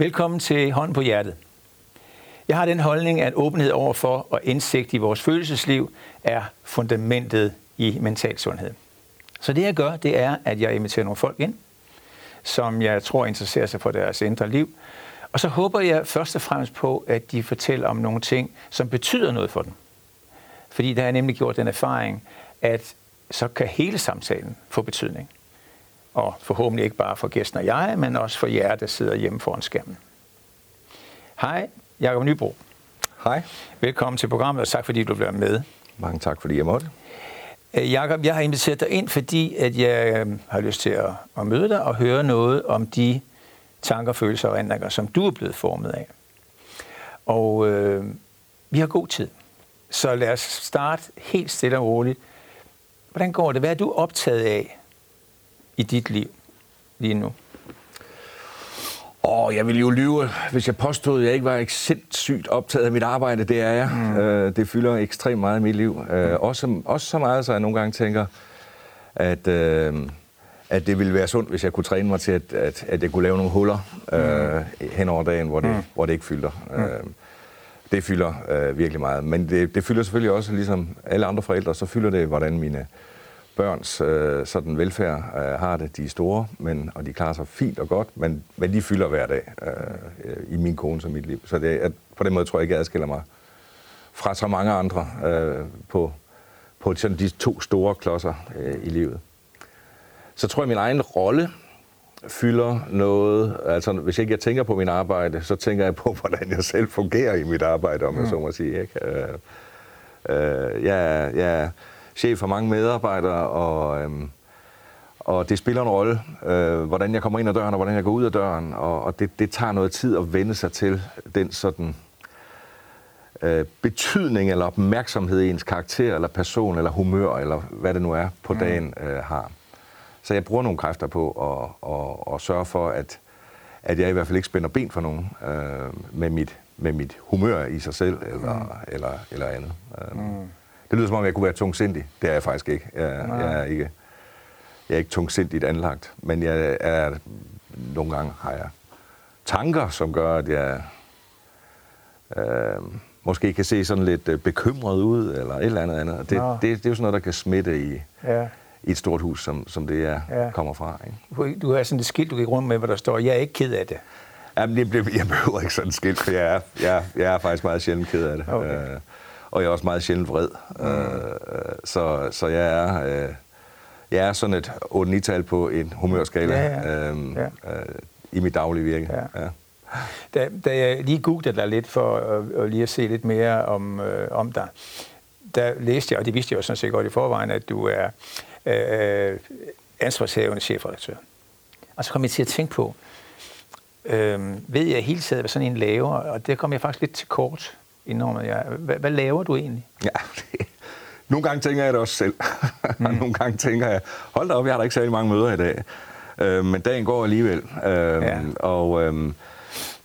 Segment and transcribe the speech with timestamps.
[0.00, 1.34] Velkommen til Hånd på Hjertet.
[2.48, 5.92] Jeg har den holdning, at åbenhed overfor og indsigt i vores følelsesliv
[6.24, 8.74] er fundamentet i mental sundhed.
[9.40, 11.54] Så det jeg gør, det er, at jeg inviterer nogle folk ind,
[12.42, 14.70] som jeg tror interesserer sig for deres indre liv.
[15.32, 18.88] Og så håber jeg først og fremmest på, at de fortæller om nogle ting, som
[18.88, 19.72] betyder noget for dem.
[20.70, 22.22] Fordi der har jeg nemlig gjort den erfaring,
[22.62, 22.94] at
[23.30, 25.30] så kan hele samtalen få betydning.
[26.14, 29.40] Og forhåbentlig ikke bare for gæsten og jeg, men også for jer, der sidder hjemme
[29.40, 29.98] foran skærmen.
[31.40, 31.68] Hej,
[32.00, 32.54] Jakob Nybro.
[33.24, 33.42] Hej.
[33.80, 35.60] Velkommen til programmet, og tak fordi du blev med.
[35.98, 36.86] Mange tak, fordi jeg måtte.
[37.74, 41.10] Øh, Jakob, jeg har inviteret dig ind, fordi at jeg øh, har lyst til at,
[41.38, 43.20] at møde dig og høre noget om de
[43.82, 46.06] tanker, følelser og ændringer, som du er blevet formet af.
[47.26, 48.04] Og øh,
[48.70, 49.28] vi har god tid.
[49.90, 52.18] Så lad os starte helt stille og roligt.
[53.10, 53.62] Hvordan går det?
[53.62, 54.79] Hvad er du optaget af
[55.80, 56.30] i dit liv
[56.98, 57.32] lige nu?
[59.24, 62.92] Åh, jeg ville jo lyve, hvis jeg påstod, at jeg ikke var sindssygt optaget af
[62.92, 63.44] mit arbejde.
[63.44, 63.90] Det er jeg.
[63.92, 64.16] Mm.
[64.16, 66.04] Øh, det fylder ekstremt meget i mit liv.
[66.10, 68.26] Øh, også, også så meget, så jeg nogle gange tænker,
[69.14, 69.94] at, øh,
[70.70, 73.12] at det ville være sundt, hvis jeg kunne træne mig til, at, at, at jeg
[73.12, 73.78] kunne lave nogle huller
[74.12, 74.88] øh, mm.
[74.92, 75.82] hen over dagen, hvor det, mm.
[75.94, 76.50] hvor det ikke fylder.
[76.70, 76.82] Mm.
[76.82, 77.00] Øh,
[77.92, 79.24] det fylder øh, virkelig meget.
[79.24, 82.86] Men det, det fylder selvfølgelig også, ligesom alle andre forældre, så fylder det, hvordan mine
[83.56, 85.96] børns øh, sådan velfærd øh, har det.
[85.96, 89.08] De er store, men, og de klarer sig fint og godt, men, men de fylder
[89.08, 91.40] hver dag øh, i min kone og mit liv.
[91.44, 93.22] Så det, at, på den måde tror jeg ikke, jeg adskiller mig
[94.12, 96.12] fra så mange andre øh, på,
[96.80, 99.20] på sådan de to store klodser øh, i livet.
[100.34, 101.50] Så tror jeg, at min egen rolle
[102.28, 103.56] fylder noget.
[103.66, 106.88] Altså, hvis ikke jeg tænker på min arbejde, så tænker jeg på, hvordan jeg selv
[106.88, 108.80] fungerer i mit arbejde, om jeg så må sige.
[108.80, 109.06] Ikke?
[109.06, 109.28] Øh,
[110.28, 111.70] øh, jeg, jeg
[112.20, 114.30] chef for mange medarbejdere, og, øhm,
[115.20, 118.04] og det spiller en rolle, øh, hvordan jeg kommer ind ad døren, og hvordan jeg
[118.04, 121.02] går ud af døren, og, og det, det tager noget tid at vende sig til
[121.34, 121.96] den sådan
[123.42, 128.28] øh, betydning eller opmærksomhed ens karakter, eller person, eller humør, eller hvad det nu er
[128.42, 128.58] på mm.
[128.58, 129.50] dagen øh, har.
[130.22, 133.18] Så jeg bruger nogle kræfter på at, at, at sørge for, at,
[133.82, 137.18] at jeg i hvert fald ikke spænder ben for nogen øh, med, mit, med mit
[137.20, 138.70] humør i sig selv, eller, mm.
[138.88, 139.72] eller, eller andet.
[139.98, 140.16] Øh.
[140.16, 140.50] Mm.
[140.90, 142.06] Det lyder som om, jeg kunne være tungsindig.
[142.22, 142.88] Det er jeg faktisk ikke.
[142.94, 143.90] Jeg, jeg er ikke.
[144.88, 147.14] Jeg er ikke tungsindigt anlagt, men jeg er,
[147.94, 148.68] nogle gange har jeg
[149.44, 150.82] tanker, som gør, at jeg
[152.36, 152.82] øh,
[153.24, 156.18] måske kan se sådan lidt øh, bekymret ud, eller et eller andet andet.
[156.18, 158.48] Det, det, det, det er jo sådan noget, der kan smitte i, ja.
[158.82, 160.50] i et stort hus, som, som det er, ja.
[160.50, 161.00] kommer fra.
[161.06, 161.58] Ikke?
[161.58, 163.52] Du har sådan et skilt, du kan rundt med, hvor der står, jeg er ikke
[163.52, 163.96] ked af det.
[164.58, 167.64] Jamen, jeg, jeg behøver ikke sådan et skilt, for jeg er, jeg, jeg er faktisk
[167.64, 168.48] meget sjældent ked af det.
[168.48, 168.94] Okay.
[168.94, 169.00] Øh,
[169.50, 170.48] og jeg er også meget sjældent vred.
[170.78, 170.86] Mm.
[170.86, 171.34] Øh,
[171.84, 173.04] så, så jeg er...
[173.04, 173.34] Øh,
[174.10, 177.08] jeg er sådan et 8-9-tal på en humørskala ja, ja.
[177.08, 177.44] Øhm, ja.
[177.44, 177.84] Øh,
[178.32, 179.08] i mit daglige virke.
[179.12, 179.42] Ja.
[179.42, 179.48] Ja.
[180.34, 183.64] Da, da jeg lige googlede dig lidt for at, at lige at se lidt mere
[183.64, 184.68] om, øh, om dig,
[185.54, 187.84] der læste jeg, og det vidste jeg jo sådan set godt i forvejen, at du
[187.86, 188.08] er
[188.66, 189.38] øh,
[190.00, 191.14] ansvarshavende chefredaktør.
[191.96, 192.94] Og så kom jeg til at tænke på,
[194.04, 197.12] øh, ved jeg hele tiden, hvad sådan en laver, og det kom jeg faktisk lidt
[197.12, 198.64] til kort indrømmer jeg.
[198.78, 199.86] Hvad, hvad laver du egentlig?
[200.04, 200.66] Ja, det,
[201.28, 202.34] nogle gange tænker jeg det også selv.
[202.98, 203.14] Mm.
[203.14, 204.00] nogle gange tænker jeg,
[204.34, 205.82] hold da op, jeg har da ikke særlig mange møder i dag.
[206.38, 207.62] Øh, men dagen går alligevel.
[207.86, 208.38] Øh, ja.
[208.60, 209.32] Og øh,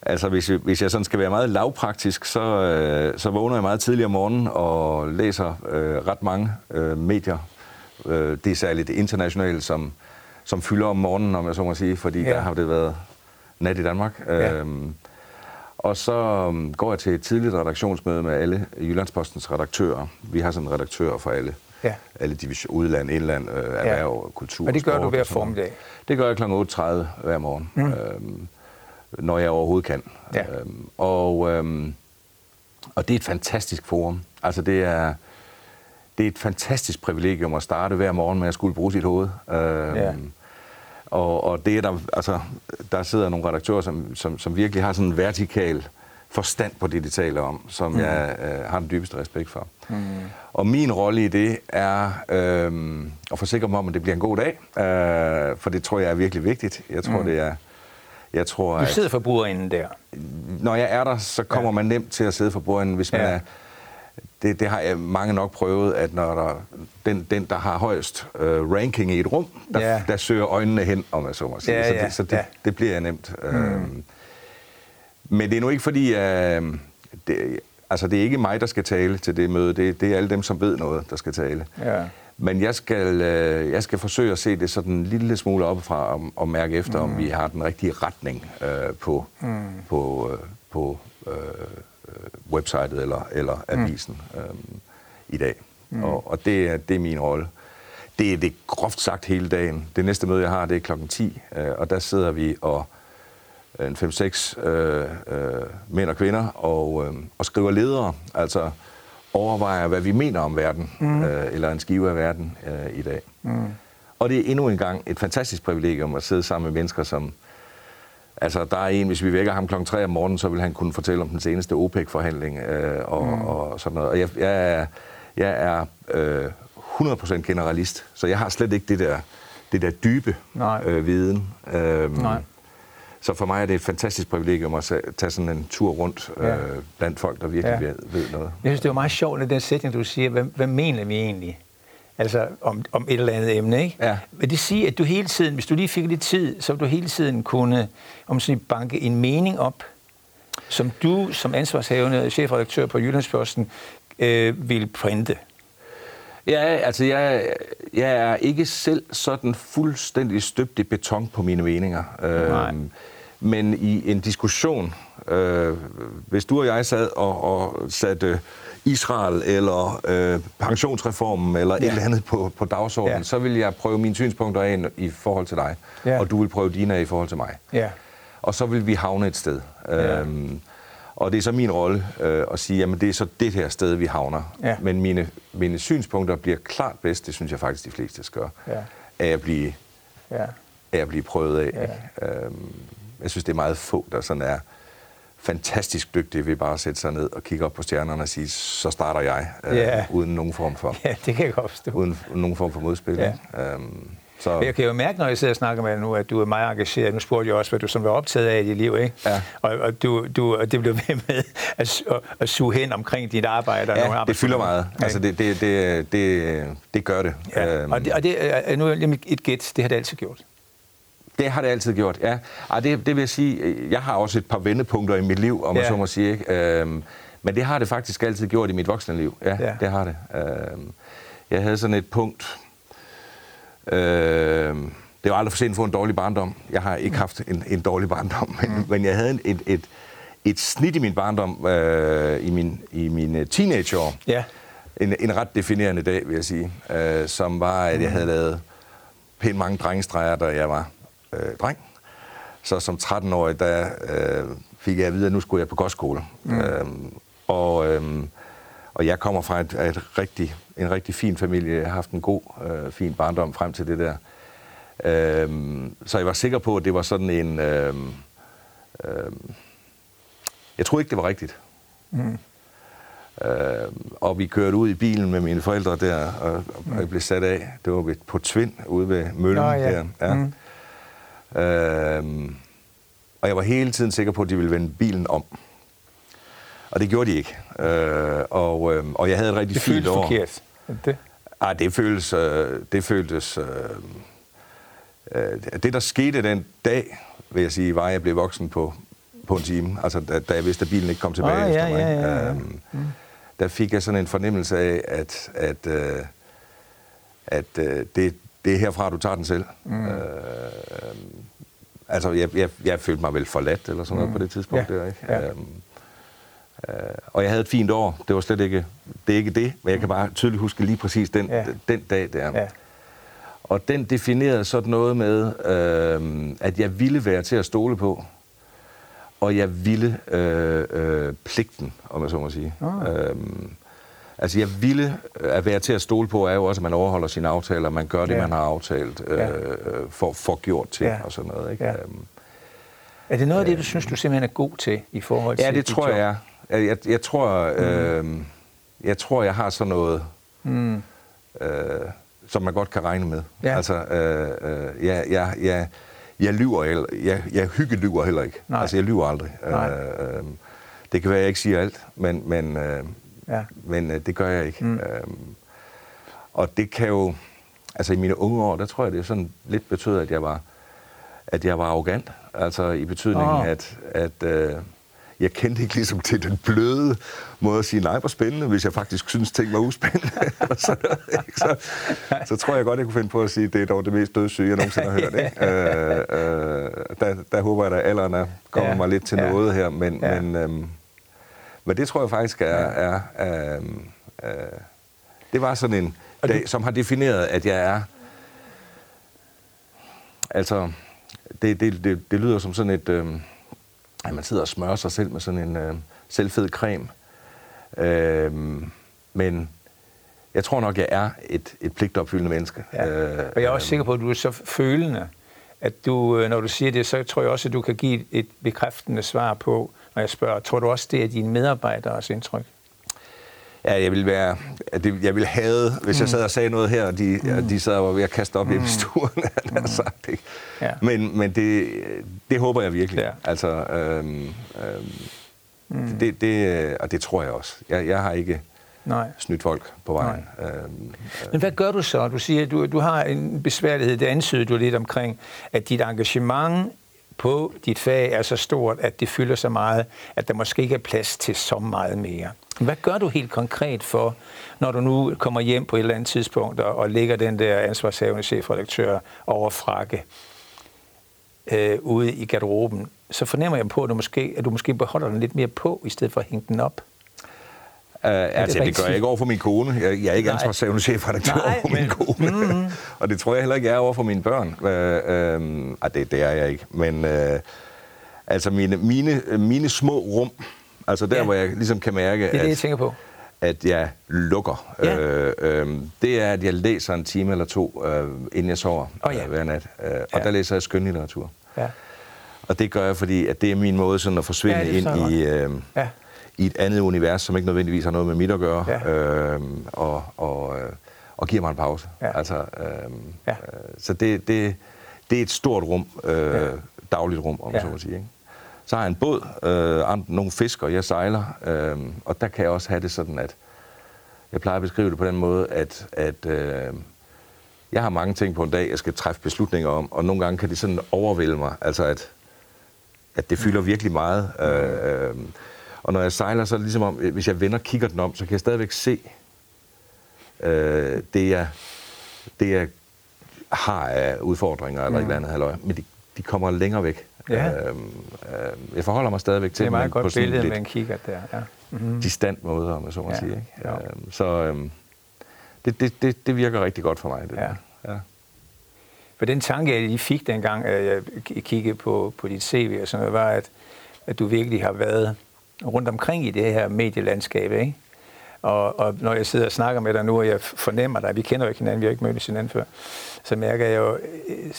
[0.02, 3.80] altså, hvis, hvis jeg sådan skal være meget lavpraktisk, så, øh, så vågner jeg meget
[3.80, 7.38] tidligt om morgenen og læser øh, ret mange øh, medier.
[8.06, 9.94] Øh, det er særligt det internationale, som,
[10.44, 12.30] som fylder om morgenen, om jeg så må sige, fordi ja.
[12.30, 12.96] der har det været
[13.60, 14.24] nat i Danmark.
[14.28, 14.54] Ja.
[14.54, 14.66] Øh,
[15.86, 20.08] og så um, går jeg til et tidligt redaktionsmøde med alle Jyllandspostens redaktører.
[20.22, 21.94] Vi har sådan en redaktør for alle, ja.
[22.20, 24.30] alle division, udland, indland, øh, erhverv, ja.
[24.30, 24.68] kultur.
[24.68, 25.72] Og det gør du hver formiddag?
[26.08, 26.44] Det gør jeg kl.
[26.44, 26.82] 8.30
[27.24, 27.94] hver morgen, mm.
[27.94, 28.48] øhm,
[29.12, 30.04] når jeg overhovedet kan.
[30.34, 30.60] Ja.
[30.60, 31.94] Øhm, og, øhm,
[32.96, 34.22] og det er et fantastisk forum.
[34.44, 35.14] Altså det er,
[36.18, 39.30] det er et fantastisk privilegium at starte hver morgen med at skulle bruge sit hoved.
[39.50, 40.14] Øhm, ja.
[41.06, 42.40] Og, og det er der, altså,
[42.92, 45.88] der sidder nogle redaktører, som, som, som virkelig har sådan en vertikal
[46.30, 48.00] forstand på det, de taler om, som mm.
[48.00, 49.68] jeg øh, har den dybeste respekt for.
[49.90, 49.96] Mm.
[50.54, 54.20] Og min rolle i det er øh, at forsikre mig om, at det bliver en
[54.20, 56.82] god dag, øh, for det tror jeg er virkelig vigtigt.
[56.90, 57.26] Jeg tror, mm.
[57.26, 57.56] det er...
[58.34, 59.88] Jeg tror, du sidder for bordenden der.
[60.60, 61.74] Når jeg er der, så kommer ja.
[61.74, 63.28] man nemt til at sidde for bordenden, hvis man ja.
[63.28, 63.40] er
[64.46, 66.62] det, det har jeg mange nok prøvet, at når der,
[67.06, 70.04] den, den, der har højst øh, ranking i et rum, der, ja.
[70.08, 71.78] der søger øjnene hen, om jeg så må sige.
[71.78, 72.44] Ja, så det, så det, ja.
[72.66, 73.36] det bliver nemt.
[73.44, 73.58] Mm.
[73.58, 74.04] Øhm,
[75.30, 76.78] men det er nu ikke fordi, øh,
[77.28, 77.60] det,
[77.90, 79.74] altså det er ikke mig, der skal tale til det møde.
[79.74, 81.66] Det, det er alle dem, som ved noget, der skal tale.
[81.80, 82.04] Ja.
[82.38, 86.14] Men jeg skal, øh, jeg skal forsøge at se det sådan en lille smule oppefra
[86.14, 87.12] og, og mærke efter, mm.
[87.12, 89.66] om vi har den rigtige retning øh, på, mm.
[89.90, 90.40] på, øh,
[90.72, 91.34] på øh,
[92.52, 94.40] websitet eller, eller avisen mm.
[94.40, 94.50] øh,
[95.30, 95.56] i dag.
[95.90, 96.04] Mm.
[96.04, 97.48] Og, og det, er, det er min rolle.
[98.20, 99.88] Det er det groft sagt hele dagen.
[99.96, 102.86] Det næste møde, jeg har, det er klokken 10, øh, og der sidder vi og
[103.80, 108.72] en 5-6 øh, øh, mænd og kvinder og, øh, og skriver ledere, altså
[109.34, 111.24] overvejer, hvad vi mener om verden, mm.
[111.24, 113.22] øh, eller en skive af verden øh, i dag.
[113.42, 113.66] Mm.
[114.20, 117.34] Og det er endnu en gang et fantastisk privilegium at sidde sammen med mennesker, som...
[118.42, 120.74] Altså, der er en, hvis vi vækker ham klokken 3 om morgenen, så vil han
[120.74, 123.42] kunne fortælle om den seneste OPEC-forhandling øh, og, mm.
[123.42, 124.10] og sådan noget.
[124.10, 124.86] Og jeg, jeg er,
[125.38, 126.52] jeg er øh,
[127.00, 129.18] 100% generalist, så jeg har slet ikke det der,
[129.72, 130.36] det der dybe
[130.86, 131.48] øh, viden.
[131.74, 132.42] Øh, Nej.
[133.22, 136.56] Så for mig er det et fantastisk privilegium at tage sådan en tur rundt ja.
[136.56, 137.88] øh, blandt folk, der virkelig ja.
[137.88, 138.52] ved, ved noget.
[138.64, 141.60] Jeg synes, det var meget sjovt, den sætning, du siger, hvad, hvad mener vi egentlig?
[142.18, 143.98] Altså om, om et eller andet emne, ikke?
[144.00, 144.18] Ja.
[144.32, 146.86] Vil det sige, at du hele tiden, hvis du lige fik lidt tid, så du
[146.86, 147.88] hele tiden kunne
[148.28, 149.84] om sådan banke en mening op,
[150.70, 153.72] som du som ansvarshavende chefredaktør på Jyllandsposten
[154.20, 155.38] øh, vil printe?
[156.48, 157.54] Ja, altså jeg,
[157.94, 162.04] jeg er ikke selv sådan fuldstændig støbt i beton på mine meninger.
[162.22, 162.70] Nej.
[162.70, 162.92] Øhm,
[163.40, 164.94] men i en diskussion,
[165.28, 165.78] øh,
[166.28, 168.40] hvis du og jeg sad og, og satte
[168.86, 171.86] Israel eller øh, pensionsreformen eller ja.
[171.86, 173.24] et eller andet på, på dagsordenen, ja.
[173.24, 176.20] så vil jeg prøve mine synspunkter af i forhold til dig, ja.
[176.20, 177.56] og du vil prøve dine af i forhold til mig.
[177.74, 177.90] Ja.
[178.42, 179.62] Og så vil vi havne et sted.
[179.88, 180.20] Ja.
[180.20, 180.62] Øhm,
[181.16, 183.70] og det er så min rolle øh, at sige, at det er så det her
[183.70, 184.56] sted, vi havner.
[184.64, 184.76] Ja.
[184.82, 188.50] Men mine, mine synspunkter bliver klart bedst, det synes jeg faktisk, de fleste skal gøre,
[188.68, 188.80] ja.
[189.20, 189.74] af, at blive,
[190.32, 190.46] ja.
[190.92, 191.90] af at blive prøvet af.
[192.22, 192.28] Ja.
[192.28, 192.74] Øhm,
[193.22, 194.60] jeg synes, det er meget få, der sådan er
[195.46, 198.50] fantastisk dygtige ved bare at sætte sig ned og kigge op på stjernerne og sige,
[198.50, 200.06] så starter jeg, øh, ja.
[200.10, 200.96] uden nogen form for...
[201.06, 201.92] Ja, det kan jeg godt forstå.
[201.92, 203.16] Uden nogen form for modspil.
[203.16, 203.74] Ja.
[203.74, 204.10] Øhm,
[204.40, 204.62] så...
[204.62, 206.46] Jeg kan jo mærke, når jeg sidder og snakker med dig nu, at du er
[206.46, 207.14] meget engageret.
[207.14, 209.14] Nu spurgte jeg også, hvad du som var optaget af i dit liv, ikke?
[209.26, 209.42] Ja.
[209.62, 211.44] Og, og, du, du, og det blev ved med
[211.78, 213.92] at, at, at suge hen omkring dit arbejde.
[213.92, 214.88] Og ja, nogle det fylder meget.
[215.00, 215.04] Ja.
[215.04, 217.34] Altså, det, det, det, det, det gør det.
[217.56, 217.82] Ja.
[217.82, 217.92] Øhm.
[217.92, 220.42] Og det, og det er nu et gæt, det har det altid gjort.
[221.40, 222.38] Det har det altid gjort, ja.
[222.70, 225.64] Og det, det vil jeg sige, jeg har også et par vendepunkter i mit liv,
[225.64, 225.82] om ja.
[225.82, 226.32] man så må sige.
[226.32, 226.54] Ikke?
[226.54, 227.04] Øhm,
[227.44, 229.38] men det har det faktisk altid gjort i mit voksne liv.
[229.46, 229.76] Ja, ja.
[229.80, 230.16] det har det.
[230.36, 230.92] Øhm,
[231.52, 232.58] jeg havde sådan et punkt...
[233.88, 234.94] Øhm,
[235.24, 236.56] det var aldrig for sent at få en dårlig barndom.
[236.70, 238.86] Jeg har ikke haft en, en dårlig barndom, men, mm.
[238.90, 239.82] men jeg havde et, et,
[240.46, 244.14] et snit i min barndom øh, i min, i mine teenageår.
[244.28, 244.44] Ja.
[244.98, 248.62] En, en ret definerende dag, vil jeg sige, øh, som var, at jeg havde lavet
[249.40, 250.90] pænt mange drengestreger, da jeg var
[251.34, 251.78] øh, dreng.
[252.64, 254.46] Så som 13-årig, der øh,
[254.80, 256.22] fik jeg at vide, at nu skulle jeg på kostskole.
[256.44, 256.60] Mm.
[256.60, 257.14] Øhm,
[257.48, 258.30] og, øhm,
[258.94, 261.76] og jeg kommer fra et, et rigtig, en rigtig fin familie.
[261.76, 264.16] Jeg har haft en god, øh, fin barndom frem til det der.
[265.04, 267.60] Øhm, så jeg var sikker på, at det var sådan en...
[267.60, 268.14] Øhm,
[269.04, 269.54] øhm,
[270.78, 271.58] jeg tror ikke, det var rigtigt.
[272.12, 272.38] Mm.
[273.42, 277.22] Øh, og vi kørte ud i bilen med mine forældre der, og, og jeg blev
[277.22, 277.70] sat af.
[277.86, 279.64] Det var på Tvind, ude ved Møllen.
[279.64, 279.92] Oh, ja.
[279.92, 280.06] der.
[280.22, 280.34] Ja.
[280.34, 280.54] Mm.
[281.56, 282.24] Øh,
[283.42, 285.44] og jeg var hele tiden sikker på, at de ville vende bilen om.
[286.92, 287.58] Og det gjorde de ikke.
[287.80, 290.22] Øh, og, øh, og jeg havde et rigtig det fint år.
[290.22, 290.62] Forkert.
[291.06, 291.18] Det
[291.60, 292.34] Ah, det føltes...
[292.34, 293.58] Øh, det føltes...
[293.58, 293.66] Øh,
[295.32, 297.18] øh, det, der skete den dag,
[297.50, 298.94] vil jeg sige, var, at jeg blev voksen på,
[299.48, 299.98] på en time.
[300.04, 302.00] Altså, da, da jeg vidste, at bilen ikke kom tilbage ah, efter ja, mig.
[302.00, 302.50] Ja, ja, ja.
[302.50, 303.06] Øhm, mm.
[303.60, 306.20] Der fik jeg sådan en fornemmelse af, at, at, øh,
[307.48, 308.36] at øh, det,
[308.66, 309.64] det er herfra, du tager den selv.
[309.84, 310.08] Mm.
[310.08, 310.22] Øh,
[312.08, 314.34] altså, jeg, jeg, jeg følte mig vel forladt eller sådan noget mm.
[314.34, 314.96] på det tidspunkt ja.
[314.96, 315.20] der, ikke?
[315.30, 315.50] Ja.
[315.50, 315.68] Øhm,
[316.90, 316.94] øh,
[317.28, 318.24] og jeg havde et fint år.
[318.28, 318.86] Det var slet ikke
[319.28, 321.66] det, er ikke det men jeg kan bare tydeligt huske lige præcis den, ja.
[321.88, 322.52] den dag der.
[322.60, 322.68] Ja.
[323.64, 328.24] Og den definerede sådan noget med, øh, at jeg ville være til at stole på,
[329.42, 332.74] og jeg ville øh, øh, pligten, om jeg så må sige.
[332.82, 333.04] Oh.
[333.08, 333.36] Øh,
[334.38, 336.94] Altså, jeg ville øh, at være til at stole på, er jo også, at man
[336.94, 338.42] overholder sine aftaler, man gør det, ja.
[338.42, 339.50] man har aftalt, øh, ja.
[340.10, 341.18] for, for gjort til, ja.
[341.24, 341.72] og sådan noget.
[341.72, 341.84] Ikke?
[341.84, 341.92] Ja.
[341.92, 342.26] Øhm,
[343.30, 345.58] er det noget af det, du øh, synes, du simpelthen er god til i forhold
[345.58, 346.36] til Ja, det tror jeg.
[346.70, 347.84] Jeg, jeg, jeg tror, mm.
[347.84, 348.42] øh,
[349.04, 350.24] jeg tror, jeg har sådan noget,
[350.64, 351.04] mm.
[351.62, 351.72] øh,
[352.48, 353.44] som man godt kan regne med.
[353.64, 353.76] Ja.
[353.76, 355.88] Altså, øh, øh, jeg, jeg, jeg,
[356.40, 358.62] jeg lyver heller, jeg, jeg lyver heller ikke.
[358.68, 358.82] Nej.
[358.82, 359.52] Altså, jeg lyver aldrig.
[359.70, 359.90] Nej.
[359.90, 360.44] Øh, øh,
[361.12, 363.04] det kan være, at jeg ikke siger alt, men, men, øh,
[363.48, 363.64] Ja.
[363.84, 364.86] Men øh, det gør jeg ikke.
[364.86, 365.00] Mm.
[365.00, 365.56] Øhm,
[366.54, 367.34] og det kan jo...
[367.96, 370.42] Altså i mine unge år, der tror jeg, det er sådan lidt betød, at jeg
[370.42, 370.62] var,
[371.48, 372.32] at jeg var arrogant.
[372.54, 373.68] Altså i betydningen, oh.
[373.68, 374.76] at, at øh,
[375.40, 377.16] jeg kendte ikke ligesom til den bløde
[377.60, 380.30] måde at sige, nej, hvor spændende, hvis jeg faktisk synes, ting var uspændende.
[380.86, 380.96] så,
[381.58, 381.76] så,
[382.46, 384.36] så tror jeg godt, jeg kunne finde på at sige, det er dog det mest
[384.36, 385.34] dødssyge, jeg nogensinde har hørt.
[385.46, 385.66] Ikke?
[385.66, 388.96] Øh, øh, der, der håber jeg, at alderen er kommet ja.
[388.96, 389.50] mig lidt til ja.
[389.50, 390.42] noget her, men, ja.
[390.42, 390.88] men, øhm,
[391.86, 392.66] men det tror jeg faktisk er...
[392.66, 394.08] er, er øhm,
[394.44, 394.52] øh,
[395.54, 398.02] det var sådan en dag, som har defineret, at jeg er...
[400.50, 400.92] Altså,
[401.62, 403.10] det, det, det, det lyder som sådan et...
[403.10, 403.26] Øh,
[404.26, 405.96] at man sidder og smører sig selv med sådan en øh,
[406.30, 407.08] selvfed creme.
[407.98, 408.54] Øh,
[409.34, 409.70] men
[410.54, 412.84] jeg tror nok, jeg er et, et pligtopfyldende menneske.
[412.94, 413.08] Ja.
[413.08, 415.30] Øh, og jeg er også øh, sikker på, at du er så følende,
[415.82, 418.26] at du, øh, når du siger det, så tror jeg også, at du kan give
[418.32, 422.64] et bekræftende svar på, når jeg spørger, tror du også, det er dine medarbejderes indtryk?
[423.86, 424.58] Ja, jeg vil være,
[425.22, 426.22] jeg vil have, hvis mm.
[426.22, 427.68] jeg sad og sagde noget her, og de, mm.
[427.68, 428.84] de sad og var ved at kaste op mm.
[428.84, 429.30] i stuen,
[429.72, 429.88] mm.
[429.88, 430.44] sagt, ikke?
[430.82, 430.92] Ja.
[431.02, 431.88] Men, men det,
[432.50, 433.22] det håber jeg virkelig.
[433.22, 433.32] Ja.
[433.44, 434.54] Altså, øhm, øhm,
[435.88, 436.20] mm.
[436.20, 437.76] det, det, og det tror jeg også.
[437.90, 438.62] Jeg, jeg har ikke
[439.06, 439.28] Nej.
[439.38, 440.46] snydt folk på vejen.
[440.60, 441.14] Øhm, øhm.
[441.52, 442.28] Men hvad gør du så?
[442.28, 445.40] Du siger, at du, du har en besværlighed, det ansyder du lidt omkring,
[445.74, 446.92] at dit engagement
[447.38, 450.96] på dit fag er så stort, at det fylder så meget, at der måske ikke
[450.96, 452.52] er plads til så meget mere.
[452.80, 454.36] Hvad gør du helt konkret for,
[454.80, 457.80] når du nu kommer hjem på et eller andet tidspunkt og, og lægger den der
[457.80, 460.24] ansvarshavende chefredaktør over frakke
[461.72, 465.30] øh, ude i garderoben, så fornemmer jeg på, at du, måske, at du måske beholder
[465.30, 467.02] den lidt mere på, i stedet for at hænge den op.
[468.26, 470.00] Uh, altså, det, det gør jeg ikke over for min kone.
[470.02, 472.52] Jeg, jeg er ikke ansvarshavende chefredaktør over for min kone.
[472.52, 472.92] Mm-hmm.
[473.20, 474.68] og det tror jeg heller ikke, jeg er over for mine børn.
[474.68, 476.86] Uh, uh, det, det er jeg ikke.
[476.92, 477.60] Men uh,
[478.48, 480.52] altså, mine, mine, mine små rum,
[481.08, 481.44] Altså der, ja.
[481.44, 483.14] hvor jeg ligesom kan mærke, det er at, det, jeg tænker på.
[483.62, 484.96] at jeg lukker.
[485.04, 485.20] Ja.
[485.20, 485.88] Øh, øh,
[486.22, 489.44] det er, at jeg læser en time eller to, øh, inden jeg sover oh, ja.
[489.44, 489.88] øh, hver nat.
[490.04, 490.40] Øh, og ja.
[490.44, 491.52] der læser jeg skønlitteratur.
[491.78, 491.88] Ja.
[492.68, 495.32] Og det gør jeg, fordi at det er min måde sådan at forsvinde ja, ind
[495.32, 496.08] i, øh, ja.
[496.58, 499.10] I et andet univers, som ikke nødvendigvis har noget med mit at gøre, ja.
[499.10, 500.92] øh, og, og, øh,
[501.38, 502.08] og giver mig en pause.
[502.22, 502.38] Ja.
[502.38, 503.12] Altså, øh,
[503.48, 503.52] ja.
[503.52, 504.76] øh, så det, det,
[505.30, 506.68] det er et stort rum, øh, ja.
[507.12, 507.82] dagligt rum, om ja.
[507.82, 508.14] så må sige.
[508.14, 508.26] Ikke?
[508.86, 512.72] Så har jeg en båd, øh, nogle fisker, jeg sejler, øh, og der kan jeg
[512.72, 513.56] også have det sådan, at
[514.52, 516.94] jeg plejer at beskrive det på den måde, at, at øh,
[517.92, 520.58] jeg har mange ting på en dag, jeg skal træffe beslutninger om, og nogle gange
[520.58, 522.30] kan det sådan overvælde mig, altså at,
[523.36, 524.52] at det fylder virkelig meget.
[524.60, 525.36] Øh, øh,
[526.06, 528.36] og når jeg sejler, så er det ligesom om, hvis jeg vender kigger den om,
[528.36, 529.20] så kan jeg stadigvæk se
[530.60, 531.68] øh, det, jeg,
[532.60, 532.88] det, jeg
[533.72, 535.16] har af udfordringer eller mm.
[535.16, 536.04] et eller andet halløj, men de,
[536.38, 537.28] de kommer længere væk.
[537.50, 537.88] Ja.
[537.88, 538.12] Øhm,
[538.50, 539.88] øh, jeg forholder mig stadigvæk til det.
[539.88, 541.42] er meget godt billede med en kigger der.
[541.54, 541.62] Ja.
[541.92, 542.22] Mm-hmm.
[542.22, 543.40] Distant måde, om jeg så må ja.
[543.40, 543.52] sige.
[543.52, 543.66] Ikke?
[543.84, 543.94] Ja.
[543.94, 544.92] Øhm, så øhm,
[545.86, 547.50] det, det, det, det virker rigtig godt for mig.
[547.50, 547.70] Det ja.
[548.14, 548.20] ja.
[549.38, 551.24] For den tanke, jeg lige fik dengang, at jeg
[551.64, 553.70] kiggede på, på dit CV og sådan noget, var, at,
[554.28, 555.36] at du virkelig har været
[555.84, 557.96] rundt omkring i det her medielandskab, ikke?
[558.62, 561.42] Og, og når jeg sidder og snakker med dig nu, og jeg fornemmer dig, vi
[561.42, 562.84] kender jo ikke hinanden, vi har ikke mødt hinanden før,
[563.44, 564.16] så mærker jeg jo
[564.48, 564.72] øh,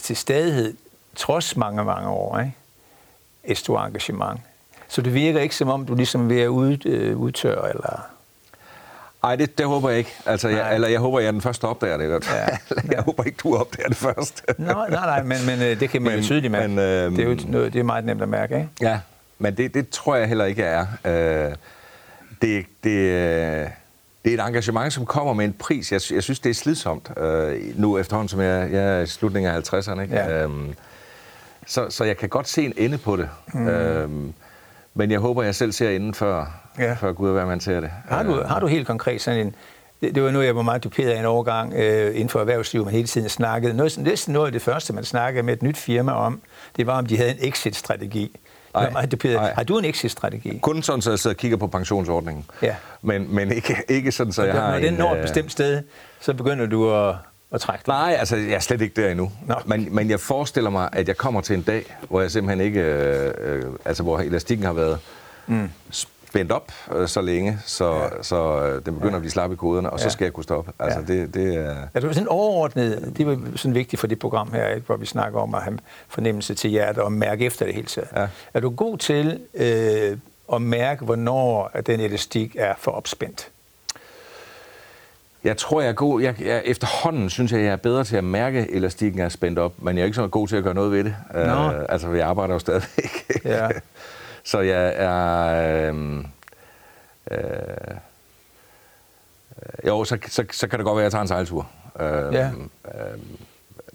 [0.00, 0.74] til stadighed
[1.16, 2.56] trods mange, mange år, ikke?
[3.44, 4.40] et stort engagement.
[4.88, 8.06] Så det virker ikke som om, du ligesom vil ud, øh, udtørre, eller...
[9.22, 10.14] Nej, det, det håber jeg ikke.
[10.26, 12.28] Altså, jeg, eller jeg håber, jeg er den første, der opdager det.
[12.28, 12.46] Ja.
[12.96, 14.44] jeg håber ikke, du opdager det først.
[14.58, 16.68] Nå, nej, nej, men, men øh, det kan man men, jo tydeligt mærke.
[16.68, 18.68] Men, øh, det, er jo noget, det er meget nemt at mærke, ikke?
[18.80, 19.00] Ja,
[19.40, 20.86] men det, det tror jeg heller ikke, er.
[21.04, 21.54] Øh,
[22.42, 23.68] det, det, øh,
[24.24, 25.92] det er et engagement, som kommer med en pris.
[25.92, 27.10] Jeg, jeg synes, det er slidsomt.
[27.16, 30.00] Øh, nu efterhånden, som jeg, jeg er i slutningen af 50'erne.
[30.00, 30.14] Ikke?
[30.14, 30.42] Ja.
[30.42, 30.74] Øhm,
[31.66, 33.28] så, så jeg kan godt se en ende på det.
[33.54, 33.68] Mm.
[33.68, 34.32] Øhm,
[34.94, 36.92] men jeg håber, jeg selv ser enden før, ja.
[36.92, 37.90] før Gud og hvad man ser det.
[38.08, 39.54] Har du, har du helt konkret sådan en...
[40.00, 42.86] Det, det var noget, jeg var meget duperet af en overgang øh, inden for erhvervslivet,
[42.86, 43.74] man hele tiden snakkede.
[43.74, 46.40] Noget, næsten noget af det første, man snakkede med et nyt firma om,
[46.76, 48.38] det var, om de havde en exit-strategi.
[48.74, 48.92] Ej,
[49.24, 49.52] ej.
[49.54, 50.58] Har du en exit-strategi?
[50.62, 52.44] Kun sådan, så jeg sidder og kigger på pensionsordningen.
[52.62, 52.74] Ja.
[53.02, 55.82] Men, men ikke, ikke sådan, så jeg har Når den når et øh, bestemt sted,
[56.20, 57.14] så begynder du at
[57.52, 57.92] at trække den?
[57.92, 59.32] Nej, altså jeg er slet ikke der endnu.
[59.46, 59.54] No.
[59.66, 62.80] Men, men jeg forestiller mig, at jeg kommer til en dag, hvor jeg simpelthen ikke,
[62.80, 64.98] øh, øh, altså hvor elastikken har været
[65.46, 65.70] mm.
[66.30, 68.22] Spændt op øh, så længe, så, ja.
[68.22, 69.16] så øh, den begynder ja.
[69.16, 70.04] at blive slap i koderne, og ja.
[70.04, 70.72] så skal jeg kunne stoppe.
[70.78, 71.14] Altså ja.
[71.14, 71.76] det, det er...
[71.94, 75.40] Altså sådan overordnet, det var sådan vigtigt for det program her, ikke, hvor vi snakker
[75.40, 78.08] om at have fornemmelse til hjertet og mærke efter det hele taget.
[78.16, 78.26] Ja.
[78.54, 80.18] Er du god til øh,
[80.52, 83.48] at mærke, hvornår den elastik er for opspændt?
[85.44, 86.22] Jeg tror, jeg er god.
[86.22, 89.58] Jeg, jeg, efterhånden synes jeg, jeg er bedre til at mærke, at elastikken er spændt
[89.58, 91.14] op, men jeg er ikke så god til at gøre noget ved det.
[91.34, 91.66] No.
[91.66, 93.44] Uh, altså, jeg arbejder jo stadigvæk.
[93.44, 93.68] Ja.
[94.50, 95.92] så jeg er...
[95.92, 95.98] Uh,
[97.30, 97.96] uh,
[99.86, 101.70] jo, så, så, så kan det godt være, at jeg tager en sejltur.
[101.94, 102.50] Uh, ja.
[102.84, 103.20] uh,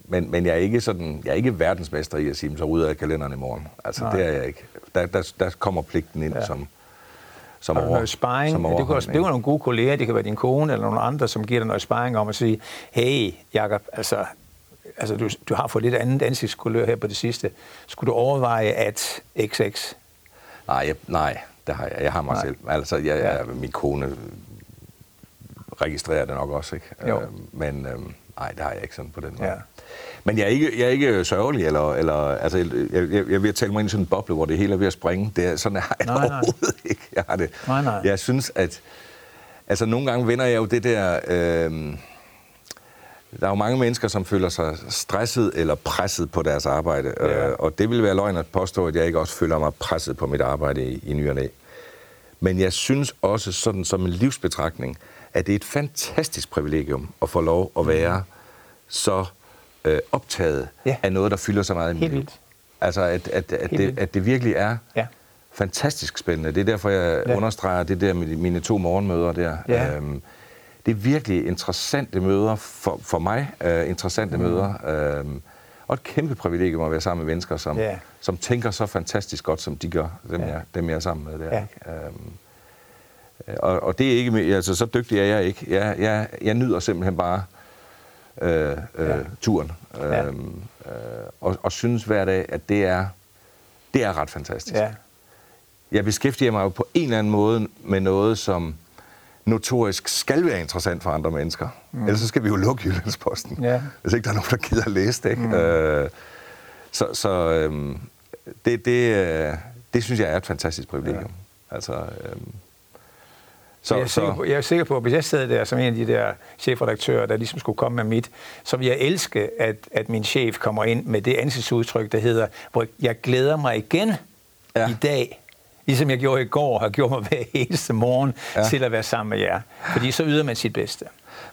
[0.04, 2.86] men, men jeg er ikke sådan, jeg er ikke verdensmester i at sige, så rydder
[2.86, 3.68] jeg kalenderen i morgen.
[3.84, 4.16] Altså, Nej.
[4.16, 4.64] det er jeg ikke.
[4.94, 6.46] Der, der, der kommer pligten ind ja.
[6.46, 6.68] som,
[7.60, 8.52] som over, noget sparring.
[8.52, 11.00] Som det kan også blive nogle gode kolleger, det kan være din kone eller nogle
[11.00, 12.60] andre, som giver dig noget sparring om at sige,
[12.90, 14.24] hey Jacob, altså,
[14.96, 17.50] altså du, du har fået lidt andet ansigtskulør her på det sidste.
[17.86, 19.94] Skulle du overveje at XX?
[20.68, 21.98] Nej, jeg, nej, det har jeg.
[22.00, 22.44] Jeg har mig nej.
[22.44, 22.56] selv.
[22.68, 23.36] Altså, jeg, ja.
[23.36, 24.16] jeg, min kone
[25.82, 26.86] registrerer det nok også, ikke?
[27.08, 27.20] Jo.
[27.20, 27.98] Øh, men øh,
[28.38, 29.48] nej, det har jeg ikke sådan på den måde.
[29.48, 29.54] Ja.
[30.24, 33.38] Men jeg er ikke, jeg er ikke sørgelig, eller, eller altså, jeg, jeg, jeg er
[33.38, 34.92] ved at tale mig ind i sådan en boble, hvor det hele er ved at
[34.92, 35.32] springe.
[35.36, 36.90] Det er, sådan har jeg nej, overhovedet nej.
[36.90, 37.08] ikke.
[37.12, 37.50] Jeg har det.
[37.66, 38.00] Nej, nej.
[38.04, 38.80] Jeg synes, at
[39.68, 41.20] altså, nogle gange vender jeg jo det der...
[41.28, 41.96] Øh,
[43.40, 47.14] der er jo mange mennesker, som føler sig stresset eller presset på deres arbejde.
[47.20, 47.48] Ja.
[47.48, 50.16] Øh, og det vil være løgn at påstå, at jeg ikke også føler mig presset
[50.16, 51.46] på mit arbejde i, i ny og næ.
[52.40, 54.98] Men jeg synes også, sådan som en livsbetragtning,
[55.34, 58.24] at det er et fantastisk privilegium at få lov at være mm.
[58.88, 59.24] så
[59.84, 60.96] øh, optaget ja.
[61.02, 62.26] af noget, der fylder så meget i mit liv.
[62.80, 65.06] Altså, at, at, at, det, at det virkelig er ja.
[65.52, 66.52] fantastisk spændende.
[66.52, 67.36] Det er derfor, jeg ja.
[67.36, 69.56] understreger det der med mine to morgenmøder der.
[69.68, 69.96] Ja.
[69.96, 70.22] Øhm,
[70.86, 73.50] det er virkelig interessante møder for, for mig.
[73.64, 74.42] Uh, interessante mm.
[74.42, 75.20] møder.
[75.20, 75.42] Um,
[75.88, 77.98] og et kæmpe privilegium at være sammen med mennesker, som, yeah.
[78.20, 80.50] som tænker så fantastisk godt, som de gør, dem, yeah.
[80.50, 81.52] jeg, dem jeg er sammen med der.
[81.52, 82.08] Yeah.
[82.08, 82.32] Um,
[83.58, 85.66] og, og det er ikke, altså så dygtig er jeg ikke.
[85.68, 87.44] Jeg, jeg, jeg nyder simpelthen bare
[88.42, 89.16] øh, øh, ja.
[89.40, 89.72] turen.
[90.00, 90.92] Øhm, øh,
[91.40, 93.06] og, og synes hver dag, at det er,
[93.94, 94.74] det er ret fantastisk.
[94.74, 94.90] Ja.
[95.92, 98.74] Jeg beskæftiger mig jo på en eller anden måde med noget, som
[99.46, 101.68] notorisk skal være interessant for andre mennesker.
[101.92, 102.02] Mm.
[102.02, 103.82] Ellers så skal vi jo lukke Jyllandsposten, ja.
[104.02, 105.30] hvis ikke der er nogen, der gider at læse det.
[105.30, 105.42] Ikke?
[105.42, 105.54] Mm.
[105.54, 106.10] Øh,
[106.90, 107.96] så så øh,
[108.64, 109.54] det, det, øh,
[109.94, 111.30] det synes jeg er et fantastisk privilegium.
[111.70, 111.74] Ja.
[111.74, 112.36] Altså, øh,
[113.82, 114.32] så, jeg, er så...
[114.34, 116.32] på, jeg er sikker på, at hvis jeg sad der som en af de der
[116.58, 118.30] chefredaktører, der ligesom skulle komme med mit,
[118.64, 122.46] så vil jeg elske, at, at min chef kommer ind med det ansigtsudtryk, der hedder,
[122.72, 124.12] hvor jeg glæder mig igen
[124.76, 124.88] ja.
[124.88, 125.42] i dag,
[125.86, 128.64] ligesom jeg gjorde i går, har gjort mig hver eneste morgen ja.
[128.64, 129.60] til at være sammen med jer.
[129.92, 131.04] Fordi så yder man sit bedste.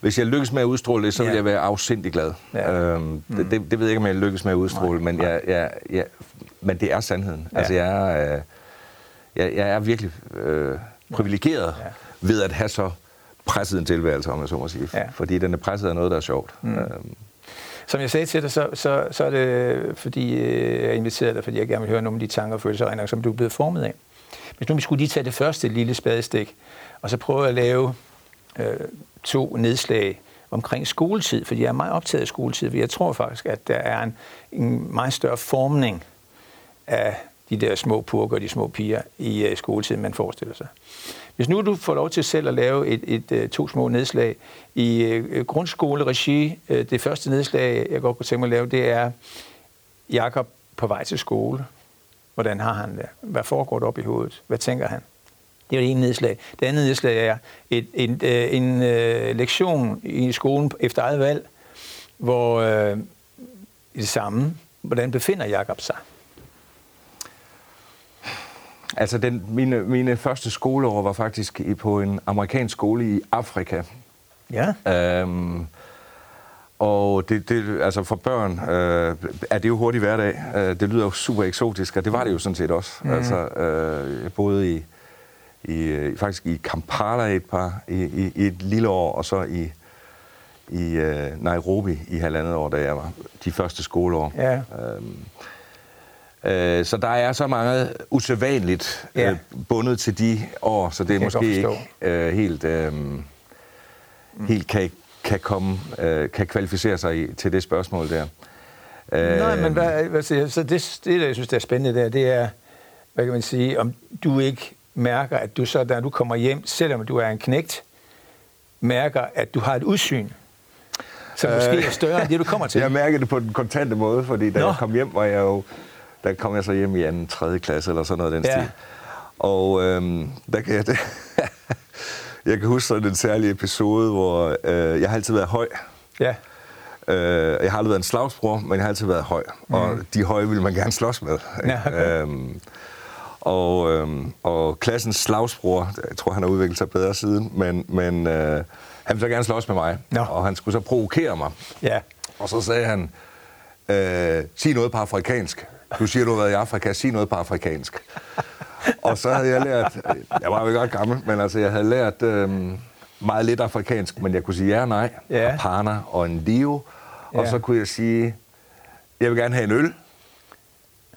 [0.02, 1.36] Hvis jeg lykkes med at udstråle det, så vil ja.
[1.36, 2.34] jeg være afsindig glad.
[2.54, 2.72] Ja.
[2.72, 3.24] Øhm, mm.
[3.38, 5.12] det, det, det ved jeg ikke, om jeg lykkes med at udstråle, Nej.
[5.12, 6.06] men, jeg, jeg, jeg,
[6.62, 7.48] men det er sandheden.
[7.54, 7.58] Ja.
[7.58, 8.42] Altså, jeg er, øh,
[9.36, 10.78] jeg, jeg er virkelig øh,
[11.14, 11.76] privilegeret.
[11.80, 11.90] Ja
[12.24, 12.92] ved at have så
[13.46, 14.90] presset en tilværelse, om jeg så må sige.
[14.94, 15.04] Ja.
[15.14, 16.54] Fordi den er presset af noget, der er sjovt.
[16.62, 16.78] Mm.
[16.78, 17.16] Øhm.
[17.88, 21.44] Som jeg sagde til dig, så, så, så er det, fordi øh, jeg inviterede dig,
[21.44, 23.52] fordi jeg gerne vil høre nogle af de tanker og følelser, som du er blevet
[23.52, 23.94] formet af.
[24.58, 26.56] Hvis nu vi skulle lige tage det første lille spadestik,
[27.02, 27.96] og så prøve at lave
[28.60, 28.76] øh,
[29.24, 33.46] to nedslag omkring skoletid, fordi jeg er meget optaget af skoletid, for jeg tror faktisk,
[33.46, 34.18] at der er en,
[34.52, 36.04] en meget større formning
[36.88, 37.16] af
[37.50, 40.68] de der små purker og de små piger i øh, skoletiden, man forestiller sig.
[41.36, 44.36] Hvis nu du får lov til selv at lave et, et, et to små nedslag
[44.76, 48.90] i øh, grundskoleregi, øh, det første nedslag, jeg godt kunne tænke mig at lave, det
[48.90, 49.12] er
[50.10, 51.66] Jakob på vej til skole.
[52.34, 53.06] Hvordan har han det?
[53.22, 54.44] Hvad foregår der op i hovedet?
[54.48, 55.02] Hvad tænker han?
[55.70, 56.38] Det er det ene nedslag.
[56.60, 57.38] Det andet nedslag er
[57.70, 61.48] et, en, en, en uh, lektion i skolen efter eget valg,
[62.18, 63.00] hvor uh,
[63.96, 65.96] det samme, hvordan befinder Jakob sig?
[68.98, 73.84] Altså, den, mine, mine første skoleår var faktisk i, på en amerikansk skole i Afrika.
[74.52, 74.74] Ja.
[75.22, 75.68] Øhm,
[76.80, 79.16] og det, det, altså for børn øh,
[79.50, 80.44] er det jo hurtigt hverdag.
[80.56, 82.92] Øh, det lyder jo super eksotisk, og det var det jo sådan set også.
[83.04, 83.14] Mm.
[83.14, 84.84] Altså, øh, jeg boede i,
[85.64, 89.72] i, faktisk i Kampala et par, i, i, i et lille år, og så i,
[90.70, 93.12] i øh, Nairobi i halvandet år, da jeg var
[93.46, 94.34] de første skoleår.
[94.38, 94.56] Ja.
[94.56, 95.18] Øhm,
[96.46, 99.32] Øh, så der er så meget usædvanligt ja.
[99.32, 99.38] øh,
[99.70, 102.94] bundet til de år, så det er måske ikke øh, helt, øh,
[104.48, 104.92] helt kan,
[105.24, 108.28] kan komme, øh, kan kvalificere sig i, til det spørgsmål der.
[109.12, 112.02] Øh, Nej, men hvad, hvad siger, så det, det, der jeg synes, der er spændende
[112.02, 112.48] der, det er,
[113.14, 116.66] hvad kan man sige, om du ikke mærker, at du så, da du kommer hjem,
[116.66, 117.84] selvom du er en knægt,
[118.82, 120.30] mærker, at du har et udsyn,
[121.36, 122.82] som øh, måske er større end det, du kommer til.
[122.86, 124.68] Jeg mærker det på den kontante måde, fordi da Nå.
[124.68, 125.64] jeg kom hjem, var jeg jo
[126.24, 128.52] der kom jeg så hjem i anden, tredje klasse, eller sådan noget den ja.
[128.52, 128.72] stil.
[129.40, 130.98] Og øhm, der kan jeg, det,
[132.46, 135.68] jeg kan huske sådan en særlig episode, hvor øh, jeg har altid været høj.
[136.20, 136.36] Ja.
[137.08, 139.44] Øh, jeg har aldrig været en slagsbror, men jeg har altid været høj.
[139.68, 139.74] Mm.
[139.74, 141.38] Og de høje vil man gerne slås med.
[141.66, 142.22] Ja, okay.
[142.22, 142.62] øhm,
[143.42, 148.28] og, øhm, og klassens slagsbror, jeg tror, han har udviklet sig bedre siden, men, men
[148.28, 148.64] øh,
[149.04, 149.98] han ville så gerne slås med mig.
[150.14, 150.26] Ja.
[150.26, 151.52] Og han skulle så provokere mig.
[151.82, 152.00] Ja.
[152.40, 153.12] Og så sagde han,
[153.90, 155.66] øh, sig noget på afrikansk.
[156.00, 156.94] Du siger, du har været i Afrika.
[156.94, 157.98] Sig noget på afrikansk.
[159.02, 159.98] Og så havde jeg lært...
[160.42, 162.78] Jeg var jo godt gammel, men altså, jeg havde lært øhm,
[163.20, 165.10] meget lidt afrikansk, men jeg kunne sige ja og nej.
[165.30, 165.54] Ja.
[165.54, 166.82] Apana og en dio.
[167.34, 167.50] Og ja.
[167.50, 168.36] så kunne jeg sige
[169.20, 169.94] jeg vil gerne have en øl,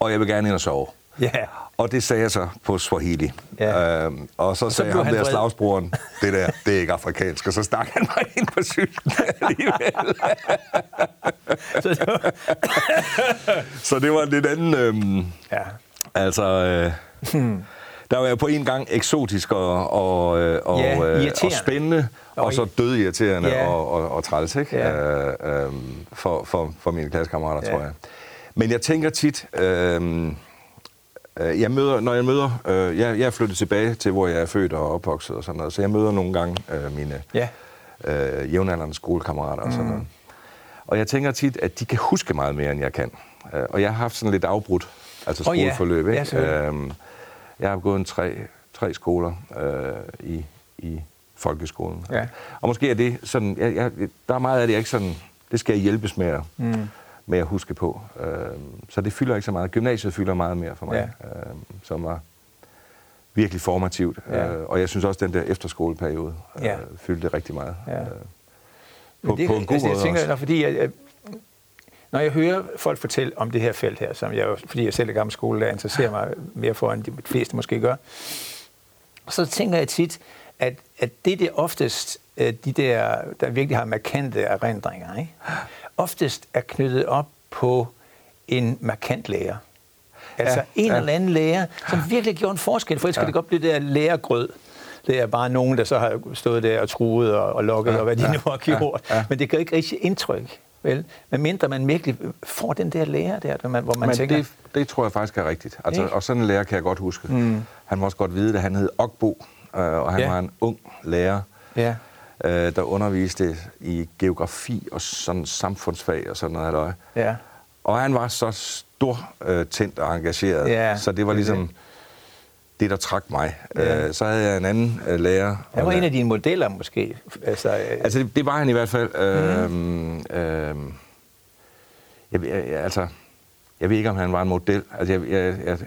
[0.00, 0.87] og jeg vil gerne ind og sove.
[1.20, 1.31] Ja.
[1.76, 3.33] Og det sagde jeg så på Swahili.
[3.59, 4.05] Ja.
[4.05, 5.31] Øhm, og så, så sagde blev ham der vred.
[5.31, 7.46] slagsbroren, det der, det er ikke afrikansk.
[7.46, 10.14] Og så stak han mig ind på cyklen alligevel.
[11.83, 12.33] Så det var,
[13.83, 14.74] Så det var en lidt anden...
[14.74, 15.18] Øhm,
[15.52, 15.62] ja.
[16.14, 16.92] altså, øh,
[18.11, 22.09] der var jeg på en gang eksotisk og, og, øh, og, Ja, øh, og spændende,
[22.37, 23.67] og, Og så død irriterende Ja.
[23.67, 24.77] og, og, og træls, ikke?
[24.77, 25.27] Ja.
[25.29, 25.73] Øh, øh,
[26.12, 27.73] for, for, for mine klassekammerater, Ja.
[27.77, 27.93] tror jeg.
[28.55, 29.47] Men jeg tænker tit...
[29.53, 30.33] Øh,
[31.41, 34.41] Øh, Jeg møder, når jeg møder, øh, jeg, jeg er flyttet tilbage til, hvor jeg
[34.41, 37.49] er født og opvokset og sådan noget, så jeg møder nogle gange øh, mine Ja.
[38.05, 40.03] øh, jævnaldrende skolekammerater og sådan noget.
[40.87, 43.11] Og jeg tænker tit, at de kan huske meget mere, end jeg kan.
[43.71, 44.89] Og jeg har haft sådan lidt afbrudt,
[45.27, 45.59] altså ja.
[45.71, 46.07] skoleforløb.
[46.09, 46.37] Ja, Ikke?
[46.39, 46.93] øhm,
[47.61, 48.35] jeg har gået en tre,
[48.75, 50.45] tre skoler øh, i,
[50.79, 51.01] i
[51.35, 52.07] folkeskolen.
[52.11, 52.27] Ja.
[52.61, 53.90] Og måske er det sådan, jeg, jeg,
[54.29, 55.14] der er meget af det, jeg ikke sådan,
[55.51, 56.88] det skal jeg hjælpes med at, mm.
[57.27, 58.01] med at huske på.
[58.21, 58.27] Øh,
[58.88, 59.71] så det fylder ikke så meget.
[59.71, 61.29] Gymnasiet fylder meget mere for mig, Ja.
[61.29, 62.21] øh, som var
[63.35, 64.19] virkelig formativt.
[64.31, 64.55] Ja.
[64.55, 66.77] Øh, og jeg synes også, at den der efterskoleperiode øh, Ja.
[66.97, 67.77] fyldte rigtig meget.
[67.87, 68.01] Ja.
[68.01, 68.07] Øh,
[69.23, 70.90] Men på, på en god altså, måde jeg tænker, når, fordi jeg, jeg,
[72.11, 75.09] når jeg hører folk fortælle om det her felt her, som jeg, fordi jeg selv
[75.09, 77.97] er gammel skolelærer, interesserer mig mere for, end de fleste måske gør,
[79.29, 80.19] så tænker jeg tit,
[80.59, 85.35] at, at det der oftest, øh, de der, der virkelig har markante erindringer, ikke?
[85.97, 87.88] oftest er knyttet op på
[88.49, 89.57] en markant lærer.
[90.38, 90.97] Altså Ja, ja, en ja.
[90.97, 93.73] eller anden lærer, som virkelig gjorde en forskel, for ellers kan det godt blive det
[93.73, 94.49] der lærergrød.
[95.07, 97.97] Det er bare nogen, der så har stået der og truet og, og lukket, ja,
[97.97, 99.01] og hvad de ja, nu har gjort.
[99.11, 99.25] Ja, ja.
[99.29, 101.05] Men det gør ikke rigtig indtryk, vel?
[101.31, 104.37] Men mindre man virkelig får den der lærer der, hvor man, hvor man Men tænker...
[104.37, 105.79] det, det tror jeg faktisk er rigtigt.
[105.85, 106.14] Altså, Ikke?
[106.14, 107.29] og sådan en lærer kan jeg godt huske.
[107.33, 107.61] Mm.
[107.85, 108.61] Han må også godt vide det.
[108.61, 109.44] Han hed Ogbo,
[109.77, 110.29] øh, og han Ja.
[110.29, 111.40] var en ung lærer,
[111.77, 111.94] Ja,
[112.44, 116.66] øh, der underviste i geografi og sådan samfundsfag og sådan noget.
[116.66, 116.92] halløj.
[117.16, 117.35] ja.
[117.85, 121.66] Og han var så stor øh, tændt og engageret, Ja, så det var det ligesom
[121.68, 121.77] det,
[122.81, 123.57] der trak mig.
[123.77, 124.07] Ja.
[124.07, 125.57] Øh, så havde jeg en anden øh, lærer.
[125.75, 127.17] Han var en af dine modeller måske.
[127.43, 129.15] Altså, øh, Altså, det, det var han i hvert fald.
[129.15, 130.19] Øh, Mhm.
[130.19, 130.77] øh,
[132.33, 133.07] jeg, jeg, jeg, altså,
[133.81, 134.83] jeg ved ikke, om han var en model.
[134.99, 135.79] Altså, jeg, jeg, jeg, jeg,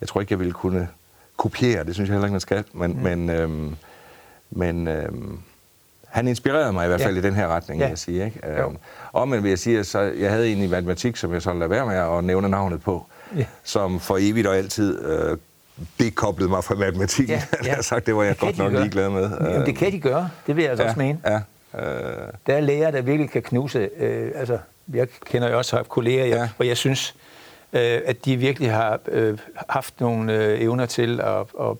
[0.00, 0.88] jeg tror ikke, jeg ville kunne
[1.36, 1.84] kopiere.
[1.84, 2.64] Det synes jeg heller ikke, man skal.
[2.72, 2.98] Men, mm.
[3.02, 3.76] men, øhm,
[4.50, 5.38] men øhm,
[6.06, 7.06] han inspirerede mig i hvert Ja.
[7.06, 7.86] fald i den her retning, Ja.
[7.86, 8.24] vil jeg sige.
[8.24, 8.40] Ikke?
[8.58, 8.66] Jo.
[8.68, 8.76] Øhm,
[9.12, 11.52] og men vil jeg sige, at så, jeg havde en i matematik, som jeg så
[11.52, 13.44] lader være med at nævne navnet på, Ja.
[13.64, 15.36] som for evigt og altid øh,
[15.98, 17.28] dekoblede mig fra matematik.
[17.28, 17.66] Ja, ja.
[17.66, 19.30] jeg har sagt, det var jeg Det godt nok ligeglad med.
[19.40, 20.30] Jamen, det kan de gøre.
[20.46, 21.20] Det vil jeg altså ja, også mene.
[21.26, 21.34] Ja,
[21.80, 23.88] øh, Der er læger, der virkelig kan knuse.
[23.98, 24.58] Øh, altså,
[24.94, 26.48] jeg kender jo også kolleger, jeg, Ja.
[26.56, 27.14] hvor jeg synes,
[27.72, 31.76] øh, at de virkelig har øh, haft nogle øh, evner til at, at,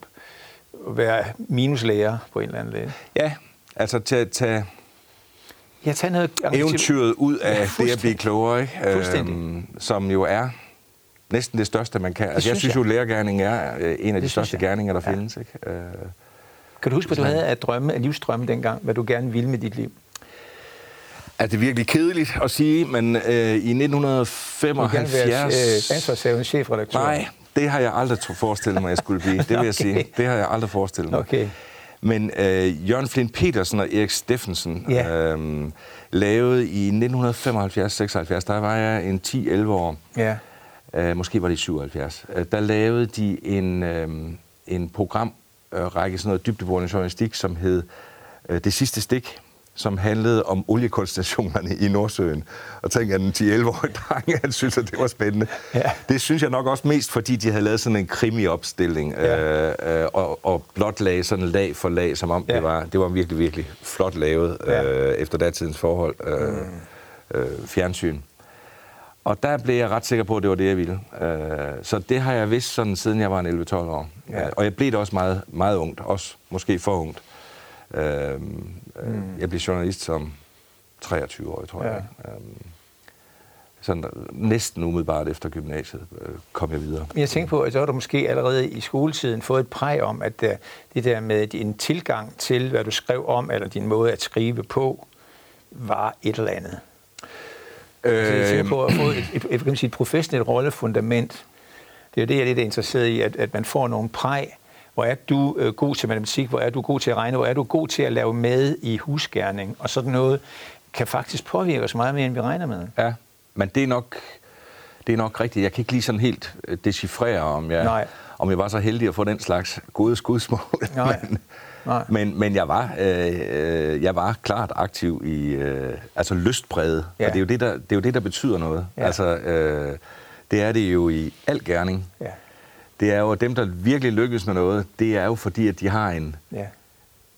[0.86, 2.92] være minuslæger på en eller anden måde.
[3.16, 3.32] ja,
[3.76, 4.64] altså til at tage
[5.84, 8.80] Jeg tager noget eventyret ud af Ja, det at blive klogere, ikke?
[8.92, 9.34] Fuldstændig.
[9.34, 10.48] Øhm, som jo er
[11.32, 12.28] næsten det største, man kan.
[12.28, 12.78] Altså, jeg synes jeg.
[12.78, 14.60] jo, lærergærning er øh, en af de Det synes største jeg.
[14.60, 15.12] gerninger, der Ja.
[15.12, 15.36] findes.
[15.36, 15.50] Ikke?
[15.66, 15.74] Øh,
[16.82, 18.82] Kan du huske, hvad du havde af drømme, af livsdrømme dengang?
[18.82, 19.92] Hvad du gerne ville med dit liv?
[21.38, 25.90] er det virkelig kedeligt at sige, men øh, i Du vil gerne være 1975...
[25.90, 26.98] øh, ansvarshavende chefredaktør.
[26.98, 29.38] Nej, det har jeg aldrig forestillet mig, jeg skulle blive.
[29.38, 29.72] Det vil jeg Okay.
[29.72, 30.06] sige.
[30.16, 31.20] Det har jeg aldrig forestillet mig.
[31.20, 31.48] Okay.
[32.00, 35.34] Men øh, Jørgen Flint Petersen og Erik Steffensen Ja.
[35.34, 35.64] øh,
[36.10, 36.94] lavede i 1975-76,
[38.46, 40.36] der var jeg en 10-11 år, Ja.
[40.94, 44.08] Øh, måske var det i 77, øh, der lavede de en, øh,
[44.66, 47.82] en programrække, sådan noget dybdeborende journalistik, som hed
[48.48, 49.38] øh, Det sidste stik,
[49.74, 52.44] som handlede om oliekonstallationerne i Nordsøen.
[52.82, 55.46] Og tænkte, at en 10-11-årig dreng, han synes, at det var spændende.
[55.74, 55.90] Ja.
[56.08, 59.68] Det synes jeg nok også mest, fordi de havde lavet sådan en krimi-opstilling, Ja.
[59.90, 62.54] øh, øh, og, og blot lagde sådan lag for lag, som om Ja.
[62.54, 64.82] det, var, det var virkelig, virkelig flot lavet Ja.
[64.84, 66.14] øh, efter datidens forhold.
[66.26, 66.52] Øh,
[67.34, 68.18] øh, fjernsyn.
[69.24, 71.00] Og der blev jeg ret sikker på, at det var det, jeg ville.
[71.20, 74.08] Øh, så det har jeg vidst sådan, siden jeg var en 11-12 år.
[74.30, 74.40] Ja.
[74.40, 74.48] Ja.
[74.56, 77.22] Og jeg blev det også meget, meget ungt, også måske for ungt.
[77.94, 79.38] Øh, mm.
[79.38, 80.32] Jeg blev journalist som
[81.00, 81.92] 23 år, tror Ja.
[81.92, 82.04] jeg.
[82.24, 82.32] Øh,
[83.80, 87.06] sådan næsten umiddelbart efter gymnasiet øh, kom jeg videre.
[87.14, 90.02] Men jeg tænker på, at så har du måske allerede i skoletiden fået et præg
[90.02, 90.50] om, at øh,
[90.94, 94.62] det der med din tilgang til, hvad du skrev om, eller din måde at skrive
[94.62, 95.06] på,
[95.70, 96.78] var et eller andet.
[98.04, 101.44] Øh, så jeg tænker på at få et, et, et, et, et professionelt rollefundament.
[102.14, 104.56] Det er jo det, jeg er lidt interesseret i, at, at man får nogle præg.
[104.94, 106.48] Hvor er du øh, god til matematik?
[106.48, 107.36] Hvor er du god til at regne?
[107.36, 109.76] Hvor er du god til at lave med i husgærning?
[109.78, 110.40] Og sådan noget
[110.92, 112.86] kan faktisk påvirke os meget mere, end vi regner med.
[112.98, 113.12] Ja,
[113.54, 114.16] men det er nok,
[115.06, 115.62] det er nok rigtigt.
[115.62, 118.06] Jeg kan ikke lige sådan helt øh, decifrere, om jeg, Nej.
[118.38, 120.60] om jeg var så heldig at få den slags gode skudsmål.
[120.96, 121.18] Nej.
[121.30, 121.38] men,
[121.86, 122.04] Nej.
[122.08, 127.26] Men, men jeg, var, øh, øh, jeg var klart aktiv i øh, altså lystbredet, Ja.
[127.26, 128.86] og det er, jo det, der, det er jo det, der betyder noget.
[128.96, 129.04] Ja.
[129.06, 129.98] Altså, øh,
[130.50, 132.06] det er det jo i al gerning.
[132.20, 132.26] Ja,
[133.00, 135.88] Det er jo, dem, der virkelig lykkes med noget, det er jo fordi, at de
[135.88, 136.66] har en, ja,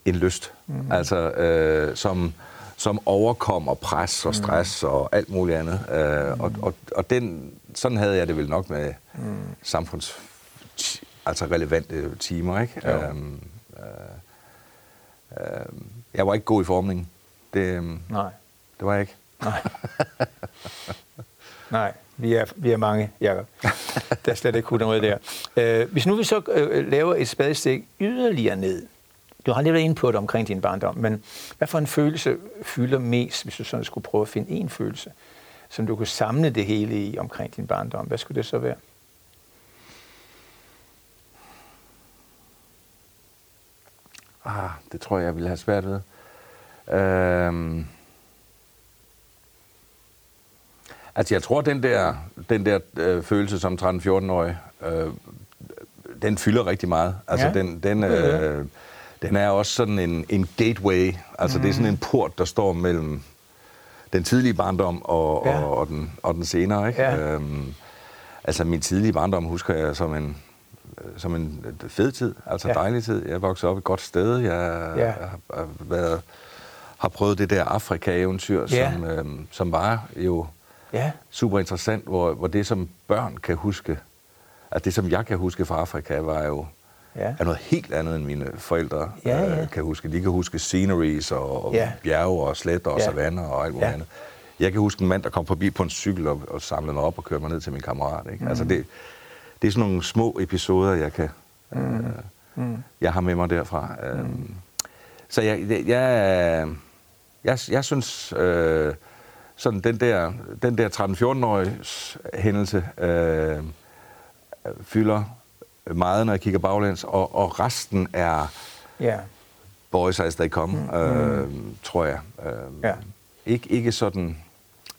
[0.05, 0.93] en lyst, mm.
[0.93, 2.33] altså, øh, som,
[2.77, 4.89] som overkommer pres og stress mm.
[4.89, 5.81] og alt muligt andet.
[5.93, 9.37] Øh, og og, og den, sådan havde jeg det vel nok med mm.
[9.63, 10.19] samfunds
[11.27, 12.61] altså relevante timer.
[12.61, 12.89] Ikke?
[12.93, 13.41] Øhm,
[13.77, 13.85] øh,
[15.41, 15.67] øh,
[16.15, 17.09] jeg var ikke god i formningen.
[17.55, 18.31] Det, øhm, nej,
[18.79, 19.15] det var jeg ikke.
[19.43, 19.63] nej.
[21.71, 23.47] nej, vi er, vi er mange, Jacob.
[24.25, 25.19] Der er slet ikke kun noget der.
[25.57, 28.87] Øh, hvis nu vi så øh, laver et spadestik yderligere ned,
[29.47, 31.23] du har lige været inde på det omkring din barndom, men
[31.59, 35.13] hvad for en følelse fylder mest, hvis du sådan skulle prøve at finde en følelse,
[35.69, 38.07] som du kunne samle det hele i omkring din barndom?
[38.07, 38.75] Hvad skulle det så være?
[44.45, 46.01] Ah, det tror jeg, jeg ville have svært ved.
[46.99, 47.87] Øhm,
[51.15, 52.15] altså, jeg tror, den der,
[52.49, 55.07] den der øh, følelse som 13-14-årig, øh,
[56.23, 57.17] den fylder rigtig meget.
[57.29, 58.65] Altså, Ja, den, den, er øh,
[59.23, 61.15] den er også sådan en, en gateway.
[61.39, 61.63] Altså, mm.
[61.63, 63.23] det er sådan en port, der står mellem
[64.13, 65.63] den tidlige barndom og, Ja.
[65.63, 66.89] og, og, den, og den senere.
[66.89, 67.03] Ikke?
[67.03, 67.17] Ja.
[67.17, 67.75] Øhm,
[68.45, 70.37] altså, min tidlige barndom husker jeg som en,
[71.17, 72.75] som en fed tid, altså Ja.
[72.75, 73.29] dejlig tid.
[73.29, 74.37] Jeg voksede op et godt sted.
[74.39, 75.11] Jeg, Ja.
[75.11, 76.21] har, været,
[76.99, 78.93] har prøvet det der Afrika-eventyr, Ja.
[78.93, 80.47] som, øhm, som var jo
[80.93, 83.99] Ja, super interessant, hvor, hvor det, som børn kan huske,
[84.71, 86.67] altså det, som jeg kan huske fra Afrika, var jo
[87.17, 89.63] ja, er noget helt andet, end mine forældre Ja, ja.
[89.63, 90.13] Øh, kan huske.
[90.13, 91.93] De kan huske sceneries og, og Ja.
[92.03, 93.05] bjerge og sletter og Ja.
[93.05, 93.93] savanner og alt muligt Ja.
[93.95, 94.07] andet.
[94.61, 97.03] Jeg kan huske en mand, der kom forbi på en cykel og, og samlede mig
[97.03, 98.27] op og kørte mig ned til min kammerat.
[98.33, 98.45] Ikke?
[98.45, 98.49] Mm.
[98.51, 98.85] Altså det,
[99.63, 101.29] det er sådan nogle små episoder, jeg kan
[101.73, 101.97] mm.
[101.97, 102.13] Øh,
[102.55, 102.83] mm.
[103.01, 103.97] jeg har med mig derfra.
[104.23, 104.55] Mm.
[105.29, 106.69] Så jeg, jeg, jeg,
[107.45, 108.95] jeg, jeg synes, øh,
[109.57, 111.79] sådan den der, den der 13-14-årige
[112.35, 113.63] hændelse øh,
[114.83, 115.25] fylder
[115.87, 118.47] meget, når jeg kigger baglæns, og, og resten er
[119.01, 119.19] ja,
[119.91, 120.97] boys as they come, mm.
[120.99, 121.49] øh,
[121.83, 122.19] tror jeg.
[122.47, 122.95] Øh, Ja.
[123.47, 124.39] ikke, ikke sådan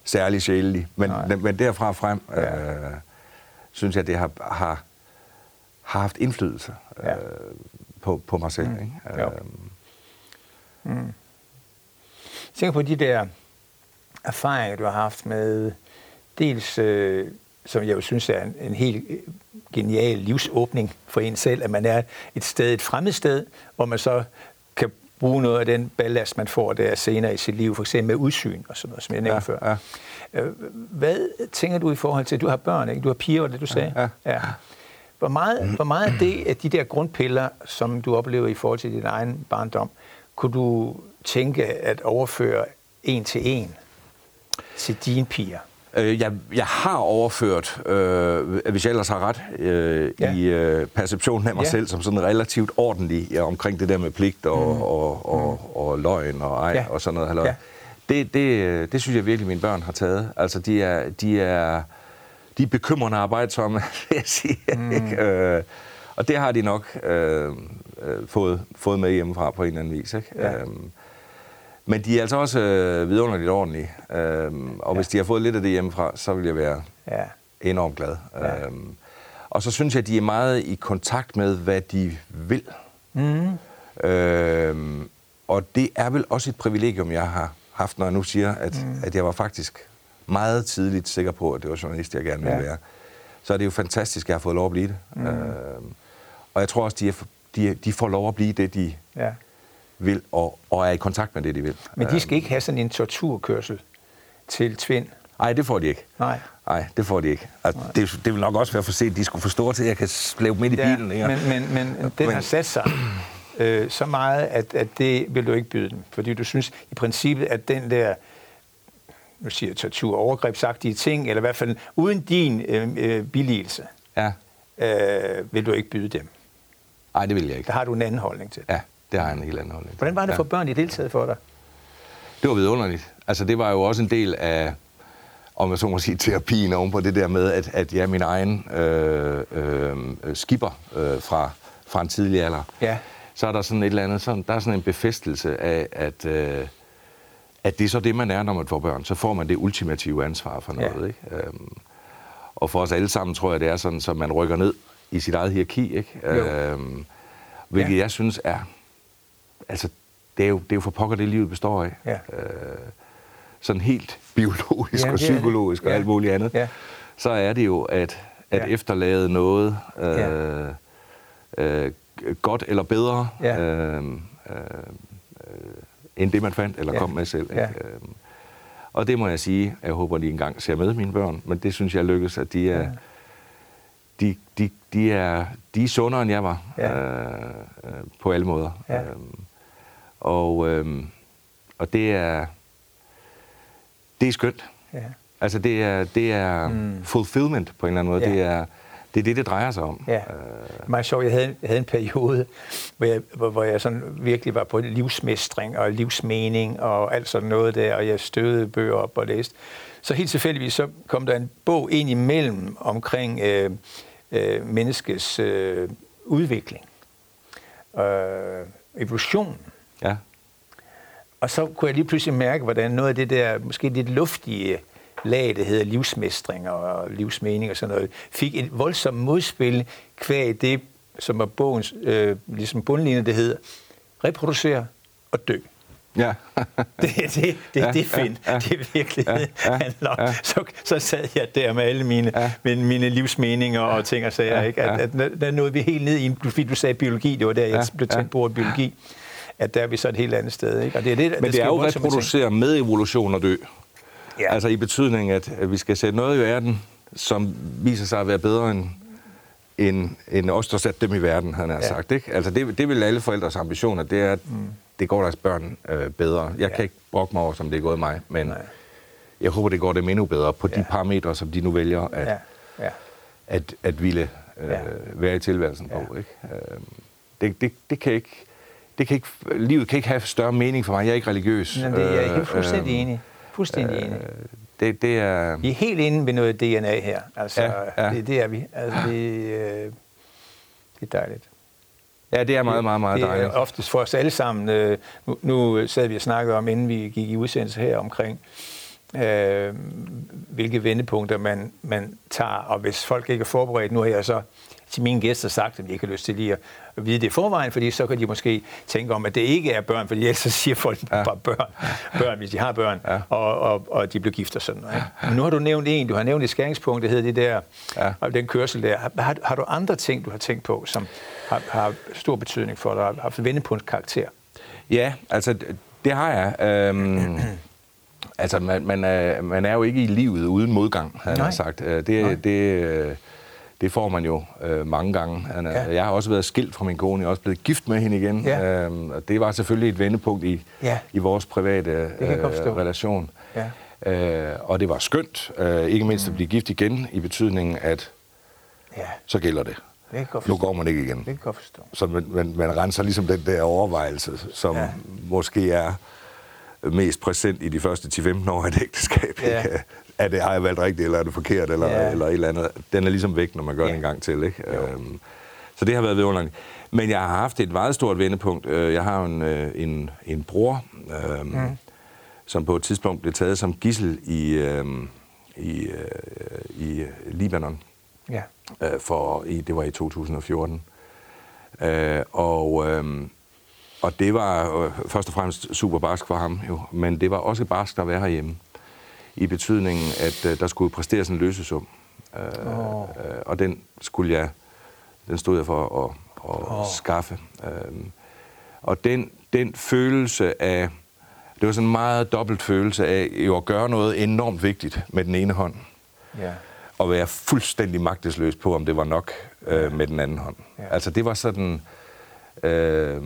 [0.04, 1.36] særlig sjælelig, men, Nej.
[1.36, 2.72] men, derfra frem Ja.
[2.74, 2.92] øh,
[3.76, 4.84] synes jeg, det har, har,
[5.82, 7.16] har haft indflydelse øh, Ja.
[8.02, 8.68] på, på mig selv.
[8.70, 8.80] Mm.
[8.80, 9.22] Ikke?
[9.22, 9.32] Jo.
[10.86, 11.14] Øh, Jeg
[12.54, 13.26] tænker på de der
[14.24, 15.72] erfaringer, du har haft med
[16.38, 17.32] dels, øh,
[17.66, 19.20] som jeg jo synes er en, en helt øh,
[19.74, 22.02] genial livsåbning for en selv, at man er
[22.36, 24.24] et sted, et fremmed sted, hvor man så
[25.20, 28.26] bruge noget af den ballast, man får der senere i sit liv, for eksempel med
[28.26, 29.78] udsyn og sådan noget, som jeg nævnte før.
[30.34, 30.42] ja.
[30.42, 30.54] Øh,
[30.92, 33.02] Hvad tænker du i forhold til, du har børn, ikke?
[33.02, 33.94] Du har piger, var det du sagde?
[33.96, 34.32] Ja.
[34.32, 34.42] ja.
[35.20, 38.80] Hvor meget, hvor meget af det, af de der grundpiller, som du oplever i forhold
[38.80, 39.90] til din egen barndom,
[40.36, 42.66] kunne du tænke at overføre
[43.04, 43.76] en til en
[44.78, 45.60] til dine piger?
[45.98, 50.34] Øh, jeg, jeg har overført, øh, hvis jeg ellers har ret, øh, Ja.
[50.34, 51.70] i øh, perceptionen af mig Ja.
[51.70, 54.82] selv som sådan relativt ordentlig ja, omkring det der med pligt og, mm.
[54.82, 56.86] og, og, og løgn og ej Ja.
[56.90, 57.28] og sådan noget.
[57.28, 57.46] Halløj.
[57.46, 57.50] Ja.
[57.50, 57.56] Ja.
[58.16, 60.30] Det, det, øh, det synes jeg virkelig, mine børn har taget.
[60.38, 61.82] Altså, de er, de er,
[62.58, 64.58] de er bekymrende arbejdsomme, vil jeg sige.
[64.78, 64.92] Mm.
[64.92, 65.22] Ikke?
[65.24, 65.64] Øh,
[66.16, 67.46] og det har de nok øh,
[68.02, 70.14] øh, fået, fået med hjemmefra på en eller anden vis.
[70.14, 70.28] Ikke?
[70.36, 70.54] Ja.
[70.58, 70.92] Øhm,
[71.86, 73.92] men de er altså også øh, vidunderligt ordentlige.
[74.12, 74.96] Øhm, og Ja.
[74.98, 77.24] hvis de har fået lidt af det hjemmefra, så vil jeg være Ja,
[77.62, 78.18] enormt glad.
[78.36, 78.66] Ja.
[78.66, 78.96] Øhm,
[79.50, 82.64] og så synes jeg, at de er meget i kontakt med, hvad de vil.
[83.14, 83.50] mm.
[84.04, 85.10] Øhm,
[85.48, 88.86] og det er vel også et privilegium, jeg har haft, når jeg nu siger, at,
[88.86, 89.00] mm.
[89.04, 89.80] at jeg var faktisk
[90.28, 92.62] meget tidligt sikker på, at det var journalist, jeg gerne ville Ja.
[92.64, 92.78] være.
[93.44, 94.96] Så er det jo fantastisk, at jeg har fået lov at blive det.
[95.16, 95.26] Mm.
[95.28, 95.94] Øhm,
[96.54, 97.14] og jeg tror også, de, er,
[97.56, 99.30] de, de får lov at blive det, de ja.
[100.00, 101.76] Vil, og, og er i kontakt med det, de vil.
[101.96, 103.82] Men de skal ikke have sådan en torturkørsel
[104.48, 105.08] til Tvind.
[105.40, 106.06] Nej, det får de ikke.
[106.20, 106.40] Nej.
[106.68, 107.48] Nej, det får de ikke.
[107.64, 109.16] Altså, det, det vil nok også være for sent.
[109.18, 111.12] De skulle få store til, at jeg kan slæve dem ind i Ja, bilen.
[111.12, 111.28] Ikke?
[111.28, 112.92] men, men, men den har sat sig
[113.60, 116.00] øh, så meget, at, at det vil du ikke byde dem.
[116.12, 118.14] Fordi du synes i princippet, at den der,
[119.40, 123.84] nu siger jeg tortur, overgrebsagtige ting, eller i hvert fald uden din øh, øh, billigelse,
[124.18, 124.32] Ja.
[124.78, 126.28] øh, vil du ikke byde dem.
[127.14, 127.68] Nej, det vil jeg ikke.
[127.68, 128.64] Der har du en anden holdning til.
[128.70, 128.80] Ja,
[129.12, 129.98] det har jeg en helt anden holdning.
[129.98, 130.38] Hvordan var det ja.
[130.38, 131.36] for børn i deltaget for dig?
[132.42, 133.14] Det var vidunderligt.
[133.28, 134.74] Altså, det var jo også en del af,
[135.56, 138.08] om jeg så må sige, terapien oven på det der med, at, at jeg er
[138.08, 139.96] min egen øh, øh,
[140.34, 141.50] skipper øh, fra,
[141.88, 142.64] fra en tidlig alder.
[142.82, 142.98] Ja.
[143.36, 146.26] Så er der sådan et eller andet, sådan, der er sådan en befæstelse af, at,
[146.26, 146.68] øh,
[147.64, 149.06] at det er så det, man er, når man får børn.
[149.06, 151.02] Så får man det ultimative ansvar for noget.
[151.02, 151.08] Ja.
[151.08, 151.46] Ikke?
[151.48, 151.78] Øhm,
[152.56, 154.74] og for os alle sammen tror jeg, det er sådan, så man rykker ned
[155.12, 155.96] i sit eget hierarki.
[155.96, 156.20] Ikke?
[156.24, 156.30] Jo.
[156.30, 157.06] Øhm,
[157.70, 157.96] hvilket Ja.
[157.96, 158.02] ja.
[158.02, 158.58] jeg synes er
[159.70, 159.90] altså,
[160.38, 161.96] det er, jo, det er jo for pokker, det livet består af.
[162.06, 162.14] Ja.
[162.34, 162.78] Øh,
[163.60, 165.20] sådan helt biologisk Ja, og er det.
[165.20, 165.96] psykologisk og Ja.
[165.96, 166.54] alt muligt andet.
[166.54, 166.68] Ja.
[167.18, 168.66] Så er det jo at, at Ja.
[168.74, 170.68] efterlade noget øh, Ja.
[171.58, 171.92] øh,
[172.42, 173.60] godt eller bedre Ja.
[173.62, 174.04] øh,
[174.50, 174.60] øh,
[176.18, 177.00] end det, man fandt eller Ja.
[177.00, 177.50] kom med selv.
[177.52, 177.62] Ikke?
[177.64, 178.00] Øh,
[178.94, 181.58] og det må jeg sige, at jeg håber, de engang ser med mine børn, men
[181.58, 182.90] det synes jeg lykkes, at de er, Ja.
[184.20, 187.00] de, de, de er, de er sundere, end jeg var, Ja.
[187.00, 187.50] øh,
[187.84, 187.92] øh,
[188.22, 188.72] på alle måder.
[188.90, 189.02] Ja.
[189.04, 189.40] Øhm,
[190.26, 191.08] og, øhm,
[191.78, 192.46] og det er,
[194.22, 194.66] det er skønt.
[194.94, 195.04] Ja.
[195.42, 197.04] Altså det er, det er mm.
[197.04, 198.24] fulfillment på en eller anden måde.
[198.24, 198.32] Ja.
[198.32, 198.66] Det, er,
[199.14, 200.04] det er det, det drejer sig om.
[200.08, 200.18] Ja.
[200.18, 201.24] Øh, Meget sjovt.
[201.24, 202.46] Jeg havde, jeg havde en periode,
[202.98, 207.50] hvor jeg, hvor, hvor jeg sådan virkelig var på livsmestring og livsmening og alt sådan
[207.50, 209.56] noget der, og jeg støvede bøger op og læste.
[210.02, 213.72] Så helt tilfældigvis så kom der en bog ind imellem omkring øh,
[214.32, 215.90] øh, menneskets øh,
[216.26, 216.86] udvikling,
[218.00, 218.66] øh,
[218.98, 219.58] evolutionen.
[220.10, 220.16] Ja.
[221.42, 224.78] Og så kunne jeg lige pludselig mærke, hvordan noget af det der, måske lidt luftige
[225.26, 229.86] lag, det hedder livsmestring og livsmening og sådan noget, fik et voldsomt modspil
[230.22, 230.82] kvæg det,
[231.20, 233.58] som var bogens øh, ligesom bundlinje, det hedder
[234.24, 234.86] reproducere
[235.32, 235.58] og dø.
[236.18, 236.34] Ja.
[237.02, 238.42] Det er det, det, Ja, det, er fint.
[238.48, 238.60] ja, ja.
[238.60, 239.80] Det er virkelig Ja, ja,
[240.26, 240.34] ja.
[240.44, 242.52] Så, så sad jeg der med alle mine, Ja.
[242.64, 244.60] mine, mine livsmeninger og ting og sager.
[244.60, 244.82] Ja, Ikke?
[244.82, 245.24] At, ja.
[245.26, 247.72] at, der- nåede vi helt ned i, fordi du sagde biologi, det var der, jeg
[247.92, 248.16] Ja, blev ja.
[248.18, 248.94] tændt på biologi,
[249.60, 250.82] at der er vi så et helt andet sted.
[250.82, 250.98] Ikke?
[250.98, 253.56] Og det er det, Men det sker er jo reproducere med evolution og dø.
[254.40, 254.54] Ja.
[254.54, 256.82] Altså i betydning, at vi skal sætte noget i verden,
[257.16, 258.86] som viser sig at være bedre end,
[259.78, 261.88] end, end os, der satte dem i verden, han har Ja.
[261.88, 262.12] sagt.
[262.12, 262.34] Ikke?
[262.34, 264.68] Altså det, det vil alle forældres ambitioner, det er, at mm.
[265.00, 266.44] det går deres børn øh, bedre.
[266.58, 266.76] Jeg Ja.
[266.76, 268.62] kan ikke brokke mig over, som det er gået mig, men Nej.
[269.42, 270.80] jeg håber, det går dem endnu bedre på Ja.
[270.80, 272.38] de parametre, som de nu vælger at, Ja,
[272.86, 272.90] ja.
[273.48, 274.30] at, at ville
[274.62, 274.80] øh, ja.
[275.14, 276.04] være i tilværelsen Ja.
[276.06, 276.16] på.
[276.16, 276.30] Ikke?
[276.44, 276.78] Øh,
[277.42, 278.46] det, det, det kan ikke...
[278.98, 281.06] Det kan ikke, livet kan ikke have større mening for mig.
[281.06, 281.80] Jeg er ikke religiøs.
[281.84, 283.22] Men det er jeg Øh, helt fuldstændig øh, enig.
[283.52, 284.20] Fuldstændig enig.
[284.80, 285.58] Det, det er...
[285.58, 287.22] Vi er helt inde ved noget DNA her.
[287.36, 288.14] Altså, Ja, ja.
[288.14, 288.66] Det, det er vi.
[288.74, 289.92] Altså, det, øh,
[291.00, 291.44] det er dejligt.
[292.32, 293.50] Ja, det er meget, meget, meget det dejligt.
[293.50, 294.70] er oftest for os alle sammen.
[294.70, 298.40] Øh, nu, nu sad vi og snakkede om, inden vi gik i udsendelse her, omkring
[299.16, 299.74] øh,
[300.50, 302.50] hvilke vendepunkter man, man tager.
[302.68, 304.42] Og hvis folk ikke er forberedt, nu har jeg så
[304.96, 307.30] til mine gæster sagt, at de ikke har lyst til lige at vide det i
[307.30, 310.38] forvejen, fordi så kan de måske tænke om, at det ikke er børn, fordi ellers
[310.38, 311.18] så siger folk ja.
[311.18, 311.24] Ja.
[311.24, 311.68] bare børn,
[312.20, 313.20] børn, hvis de har børn, Ja.
[313.30, 315.04] og, og, og de bliver gift og sådan noget.
[315.28, 317.62] Men nu har du nævnt en, du har nævnt et skæringspunkt, det hedder det der,
[317.98, 318.14] Ja.
[318.20, 318.98] og den kørsel der.
[318.98, 321.08] Har, har, du andre ting, du har tænkt på, som
[321.50, 324.26] har, har stor betydning for dig, har haft vendepunktskarakter?
[324.90, 326.68] Ja, altså, det- det har jeg.
[326.68, 327.40] Øhm,
[328.38, 331.82] altså, man, man, er, man er jo ikke i livet uden modgang, har sagt.
[331.82, 332.34] Øh, Nej.
[332.34, 333.18] Det,
[333.82, 335.40] det, øh, får man jo øh, mange gange.
[335.42, 335.94] Han Ja.
[335.94, 338.18] Jeg har også været skilt fra min kone, jeg er også blevet gift med hende
[338.18, 338.42] igen.
[338.44, 338.84] Ja.
[338.86, 341.00] Øhm, og det var selvfølgelig et vendepunkt i, Ja.
[341.14, 342.12] i vores private
[342.42, 342.78] forstå.
[342.78, 343.30] relation.
[343.56, 343.66] Ja.
[344.12, 348.12] Øh, og det var skønt, øh, ikke mindst at blive gift igen, i betydningen, at
[348.98, 349.76] Ja, så gælder det.
[350.12, 351.18] det kan Nu går man ikke igen.
[351.18, 351.82] Det kan jeg godt forstå.
[351.94, 354.88] Så man, man, man renser ligesom den der overvejelse, som ja.
[355.30, 355.94] måske er
[356.84, 359.40] mest præsent i de første 10-15 år af et ægteskab.
[359.44, 359.64] Ja.
[360.18, 362.12] Er det, har jeg valgt rigtigt, eller er det forkert, eller, Ja.
[362.12, 362.68] eller et eller andet.
[362.94, 363.90] Den er ligesom væk, når man gør Ja.
[363.90, 364.44] det en gang til.
[364.44, 364.64] Ikke?
[364.76, 364.88] Jo.
[364.88, 365.20] Øhm,
[365.76, 366.54] så det har været vidunderligt.
[366.92, 368.66] Men jeg har haft et meget stort vendepunkt.
[368.66, 370.84] Øh, Jeg har en, øh, en, en bror,
[371.40, 371.78] øhm, mm.
[372.46, 375.08] som på et tidspunkt blev taget som gissel i, øhm,
[375.58, 376.06] i, øh,
[376.70, 377.84] i Libanon
[378.30, 378.42] Ja.
[378.82, 380.82] øh, for i, det var i 2014.
[381.82, 383.22] Øh, og, øh,
[384.02, 387.38] og det var øh, først og fremmest super barsk for ham, jo, men det var
[387.38, 388.56] også barsk at være herhjemme.
[389.36, 391.88] I betydningen, at øh, der skulle præsteres en løsesum.
[392.40, 393.02] Øh, Åh.
[393.02, 394.50] øh, og den skulle jeg,
[395.28, 396.12] den stod jeg for at,
[396.50, 396.86] at oh.
[396.98, 397.38] skaffe.
[397.64, 397.96] Øh,
[398.82, 400.90] og den, den følelse af,
[401.60, 405.26] det var sådan en meget dobbelt følelse af jo at gøre noget enormt vigtigt med
[405.26, 405.74] den ene hånd
[406.40, 406.52] Ja.
[406.98, 409.32] og være fuldstændig magtesløs på, om det var nok
[409.68, 410.56] øh, med den anden hånd.
[410.80, 410.84] Ja.
[410.92, 411.82] Altså det var sådan,
[412.64, 413.22] øh,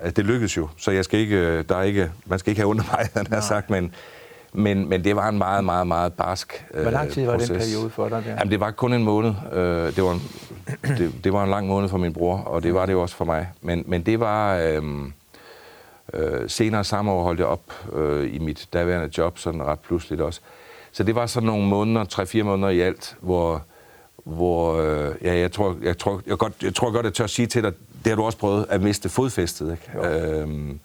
[0.00, 2.60] altså det lykkedes jo, så jeg skal ikke, øh, der er ikke, man skal ikke
[2.60, 3.94] have under mig, han har sagt, men,
[4.54, 7.40] men, men det var en meget, meget, meget barsk øh, Hvor lang tid var den
[7.40, 7.64] proces.
[7.64, 8.30] periode for dig der?
[8.30, 9.32] Jamen det var kun en måned.
[9.52, 10.22] Øh, det, var en,
[10.98, 13.16] det, det var en lang måned for min bror, og det var det jo også
[13.16, 13.48] for mig.
[13.60, 14.56] Men, men det var...
[14.56, 14.82] Øh,
[16.12, 20.22] øh, senere samme år holdt jeg op øh, i mit daværende job, sådan ret pludseligt
[20.22, 20.40] også.
[20.92, 23.62] Så det var sådan nogle måneder, tre-fire måneder i alt, hvor,
[24.24, 27.46] hvor øh, ja, jeg tror, jeg, tror, jeg, godt, jeg tror godt, jeg tør sige
[27.46, 27.72] til dig,
[28.04, 29.72] det har du også prøvet at miste fodfæstet.
[29.72, 30.08] Ikke?
[30.08, 30.80] Øhm,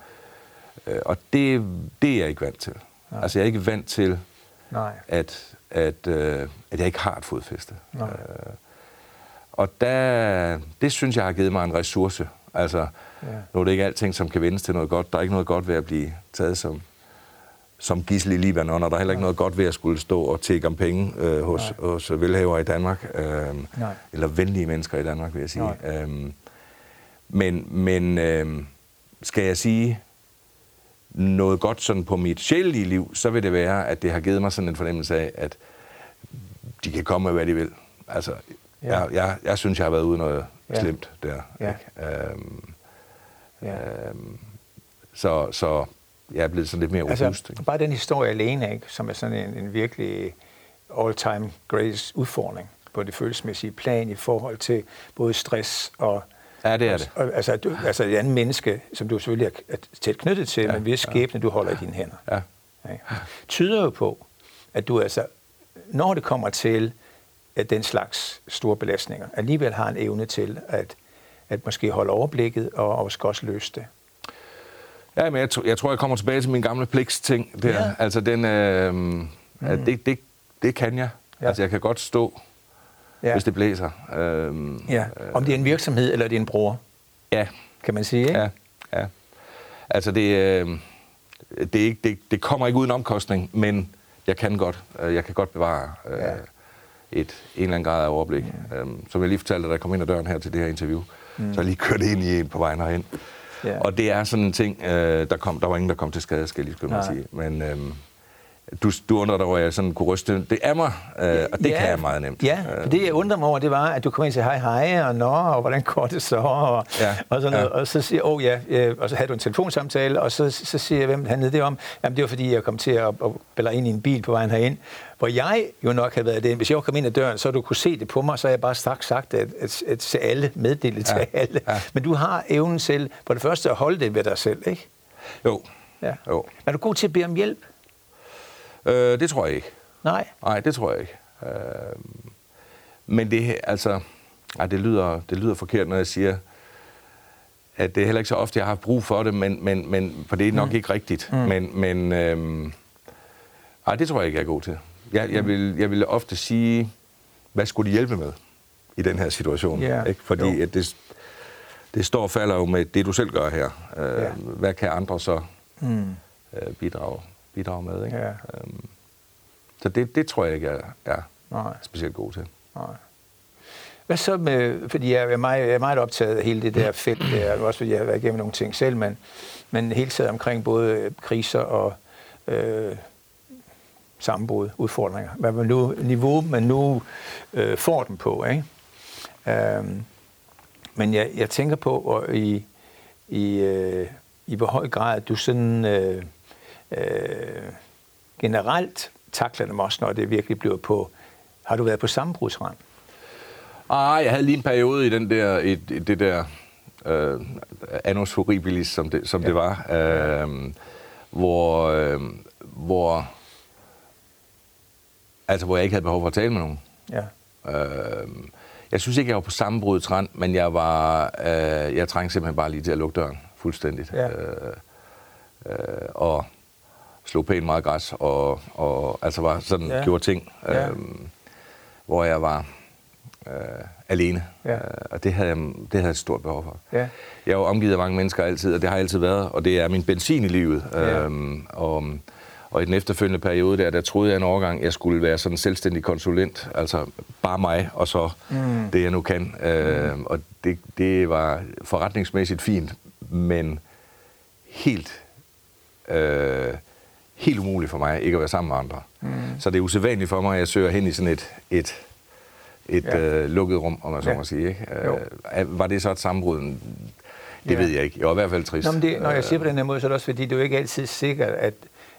[0.88, 1.63] øh, og det,
[2.01, 2.74] det er jeg ikke vant til.
[3.12, 3.22] Nej.
[3.22, 4.20] Altså jeg er ikke vant til,
[4.72, 4.91] Nej.
[5.07, 7.76] at, at, øh, at jeg ikke har et fodfæste.
[7.93, 8.10] Nej.
[8.10, 8.53] Øh,
[9.51, 12.30] og der, det synes jeg har givet mig en ressource.
[12.53, 12.88] Altså,
[13.24, 13.28] ja.
[13.53, 15.12] nu er det ikke alting, som kan vendes til noget godt.
[15.14, 16.82] Der er ikke noget godt ved at blive taget som,
[17.78, 20.22] som gissel i Libanon, og der er heller ikke noget godt ved at skulle stå
[20.22, 23.12] og tække om penge øh, hos, hos velhaver i Danmark.
[23.16, 23.55] Øh,
[24.14, 25.74] eller venlige mennesker i Danmark, vil jeg sige.
[25.86, 26.32] Øh,
[27.30, 28.64] men men øh,
[29.22, 29.99] skal jeg sige
[31.10, 34.41] noget godt sådan på mit sjælelige liv, så vil det være, at det har givet
[34.41, 35.57] mig sådan en fornemmelse af, at
[36.84, 37.70] de kan komme med, hvad de vil.
[38.07, 38.34] Altså,
[38.84, 38.99] ja.
[38.99, 40.80] jeg, jeg, jeg synes, jeg har været ude noget ja.
[40.80, 41.41] slemt der.
[41.60, 41.74] Ja.
[41.99, 42.30] Ikke?
[42.32, 42.74] Øhm,
[43.62, 44.07] ja.
[44.07, 44.38] Øhm,
[45.14, 45.86] så, så
[46.32, 47.51] jeg er blevet sådan lidt mere altså, robust.
[47.66, 50.36] Bare den historie alene, ikke, som er sådan en, en virkelig
[50.99, 54.84] all-time greatest udfordring på det følelsesmæssige plan i forhold til
[55.16, 56.24] både stress og
[56.64, 57.10] Ja, det er det.
[57.16, 60.82] Altså, du, altså et andet menneske, som du selvfølgelig er tæt knyttet til, ja, men
[60.82, 61.41] hvis skæbne, ja.
[61.41, 62.16] du holder i dine hænder.
[62.32, 62.41] Ja.
[62.86, 62.95] Ja.
[63.47, 64.26] Tyder jo på,
[64.74, 65.26] at du altså,
[65.88, 66.93] når det kommer til
[67.55, 70.95] at den slags store belastninger, alligevel har en evne til at,
[71.49, 73.86] at måske holde overblikket og, og skal også løse det.
[75.18, 77.70] Ja, men jeg, jeg tror, jeg kommer tilbage til min gamle pligtsting der.
[77.70, 77.91] Ja.
[77.99, 79.30] Altså, den, øh, mm.
[79.62, 80.20] at det, det,
[80.62, 81.10] det kan jeg.
[81.41, 81.47] Ja.
[81.47, 82.41] Altså, jeg kan godt stå
[83.24, 83.32] ja.
[83.32, 83.89] hvis det blæser.
[84.15, 85.05] Øhm, ja.
[85.34, 86.80] Om det er en virksomhed, eller det er en bror,
[87.32, 87.47] ja.
[87.84, 88.39] kan man sige, ikke?
[88.39, 88.49] Ja,
[88.93, 89.05] ja.
[89.89, 90.70] Altså, det, øh,
[91.57, 93.89] det, ikke, det, det kommer ikke uden omkostning, men
[94.28, 96.32] jeg kan godt, øh, jeg kan godt bevare øh, ja.
[97.11, 98.43] et, en eller anden grad af overblik.
[98.72, 98.78] Ja.
[98.78, 100.67] Øhm, som jeg lige fortalte, da jeg kom ind ad døren her til det her
[100.67, 101.03] interview,
[101.38, 101.53] mm.
[101.53, 103.05] så jeg lige kørt ind i en på vejen herhen.
[103.63, 103.80] Ja.
[103.80, 106.22] Og det er sådan en ting, øh, der, kom, der var ingen, der kom til
[106.22, 107.26] skade, skal jeg lige sige.
[107.32, 107.78] Men, øh,
[108.84, 111.59] du, du undrer dig over, at jeg sådan kunne ryste det af mig, øh, og
[111.59, 112.43] det ja, kan jeg meget nemt.
[112.43, 114.59] Ja, for det jeg undrer mig over, det var, at du kom ind og sagde
[114.59, 117.70] hej hej, og nå, og hvordan går det så, og, ja, og sådan noget.
[117.70, 117.80] Ja.
[117.80, 120.49] Og så siger åh oh, ja, øh, og så havde du en telefonsamtale, og så,
[120.49, 121.78] så siger jeg, hvem handlede det om?
[122.03, 123.13] Jamen det var fordi, jeg kom til at,
[123.57, 124.78] at ind i en bil på vejen herind,
[125.20, 126.55] hvor jeg jo nok havde været det.
[126.55, 128.51] Hvis jeg kom ind ad døren, så du kunne se det på mig, så har
[128.51, 131.61] jeg bare straks sagt, at, at, at til alle, meddele ja, til alle.
[131.67, 131.82] Ja.
[131.93, 134.88] Men du har evnen selv, på det første at holde det ved dig selv, ikke?
[135.45, 135.61] Jo.
[136.01, 136.13] Ja.
[136.28, 136.45] jo.
[136.65, 137.57] Er du god til at bede om hjælp?
[138.86, 139.68] Øh, det tror jeg ikke.
[140.04, 140.28] Nej?
[140.44, 141.18] Nej, det tror jeg ikke.
[141.44, 141.52] Øh,
[143.08, 144.00] men det, altså,
[144.60, 146.38] ej, det, lyder, det lyder forkert, når jeg siger,
[147.78, 150.26] at det er heller ikke så ofte, jeg har brug for det, men, men, men
[150.30, 150.76] for det er nok mm.
[150.76, 151.30] ikke rigtigt.
[151.32, 151.38] Mm.
[151.38, 152.72] Men, men øh,
[153.88, 154.78] ej, det tror jeg ikke, jeg er god til.
[155.14, 155.48] Jeg, jeg, mm.
[155.48, 156.92] vil, jeg vil ofte sige,
[157.54, 158.32] hvad skulle de hjælpe med
[158.98, 159.82] i den her situation?
[159.84, 160.08] Yeah.
[160.10, 160.22] Ikke?
[160.24, 160.96] Fordi at det,
[161.94, 163.70] det står og falder jo med det, du selv gør her.
[163.98, 164.38] Øh, yeah.
[164.38, 165.42] Hvad kan andre så
[165.80, 166.16] mm.
[166.54, 167.20] øh, bidrage?
[167.54, 168.06] Bidrage med.
[168.06, 168.18] Ikke?
[168.18, 168.30] Ja.
[168.30, 168.86] Øhm,
[169.82, 171.74] så det, det tror jeg ikke, jeg er Nej.
[171.82, 172.47] specielt god til.
[172.76, 172.86] Nej.
[174.08, 176.91] Hvad så med, fordi jeg er meget, jeg er meget optaget af hele det der
[177.06, 179.18] felt der, også fordi jeg har været igennem nogle ting selv, men,
[179.72, 181.93] men hele tiden omkring både kriser og
[182.47, 182.95] øh,
[184.20, 185.30] sammenbrud, udfordringer.
[185.38, 187.02] Hvad man nu, niveau man nu
[187.54, 188.45] øh, får dem på.
[188.45, 188.64] Ikke?
[189.47, 190.04] Øhm,
[190.95, 192.66] men jeg, jeg tænker på, hvor i,
[193.28, 194.08] i, øh,
[194.47, 195.86] i hvor høj grad du sådan...
[195.86, 196.24] Øh,
[196.92, 197.72] øh,
[198.40, 201.10] generelt takler dem også, når det virkelig bliver på...
[201.64, 202.76] Har du været på sammenbrudsrand?
[203.90, 206.44] Ah, jeg havde lige en periode i den der, i, i det der
[207.06, 207.42] øh,
[208.04, 209.48] annus horribilis, som det, som ja.
[209.48, 210.74] det var, øh,
[211.30, 212.22] hvor, øh,
[212.62, 213.30] hvor,
[215.48, 216.80] altså, hvor jeg ikke havde behov for at tale med nogen.
[217.12, 217.24] Ja.
[217.70, 218.28] Øh,
[218.92, 222.56] jeg synes ikke, jeg var på sammenbrudets rand, men jeg var, øh, jeg trængte simpelthen
[222.56, 224.14] bare lige til at lukke døren fuldstændigt.
[224.14, 224.30] Ja.
[224.30, 224.74] Øh,
[225.66, 225.76] øh,
[226.16, 226.46] og
[227.30, 230.04] slog pænt meget græs, og, og altså var sådan, ja.
[230.04, 230.88] gjorde ting, ja.
[230.88, 231.28] øhm,
[232.06, 232.66] hvor jeg var
[233.48, 233.54] øh,
[234.10, 234.44] alene.
[234.66, 234.76] Ja.
[234.76, 236.78] Øh, og det havde, jeg, det havde jeg et stort behov for.
[236.94, 237.08] Ja.
[237.46, 239.66] Jeg er jo omgivet af mange mennesker altid, og det har jeg altid været, og
[239.66, 240.84] det er min benzin i livet.
[240.94, 241.24] Ja.
[241.24, 242.04] Øhm, og,
[242.72, 245.54] og i den efterfølgende periode der, der troede jeg en overgang, jeg skulle være sådan
[245.54, 247.06] en selvstændig konsulent, altså
[247.42, 248.92] bare mig, og så mm.
[248.94, 249.56] det, jeg nu kan.
[249.64, 250.26] Øh, mm.
[250.26, 252.94] Og det, det var forretningsmæssigt fint,
[253.30, 253.80] men
[254.70, 255.24] helt...
[256.08, 256.74] Øh,
[257.40, 259.02] helt umuligt for mig ikke at være sammen med andre.
[259.22, 259.30] Mm.
[259.60, 261.96] Så det er usædvanligt for mig, at jeg søger hen i sådan et, et,
[262.90, 263.18] et ja.
[263.18, 264.38] øh, lukket rum, om man så ja.
[264.38, 264.68] må sige.
[264.68, 264.86] Ikke?
[265.58, 266.60] Øh, var det så et sammenbrud?
[266.60, 266.76] Det
[267.66, 267.76] ja.
[267.76, 268.20] ved jeg ikke.
[268.20, 268.86] Jeg var i hvert fald trist.
[268.86, 270.44] Nå, men det, når jeg siger på den her måde, så er det også fordi,
[270.46, 271.74] det er jo ikke altid sikkert, at,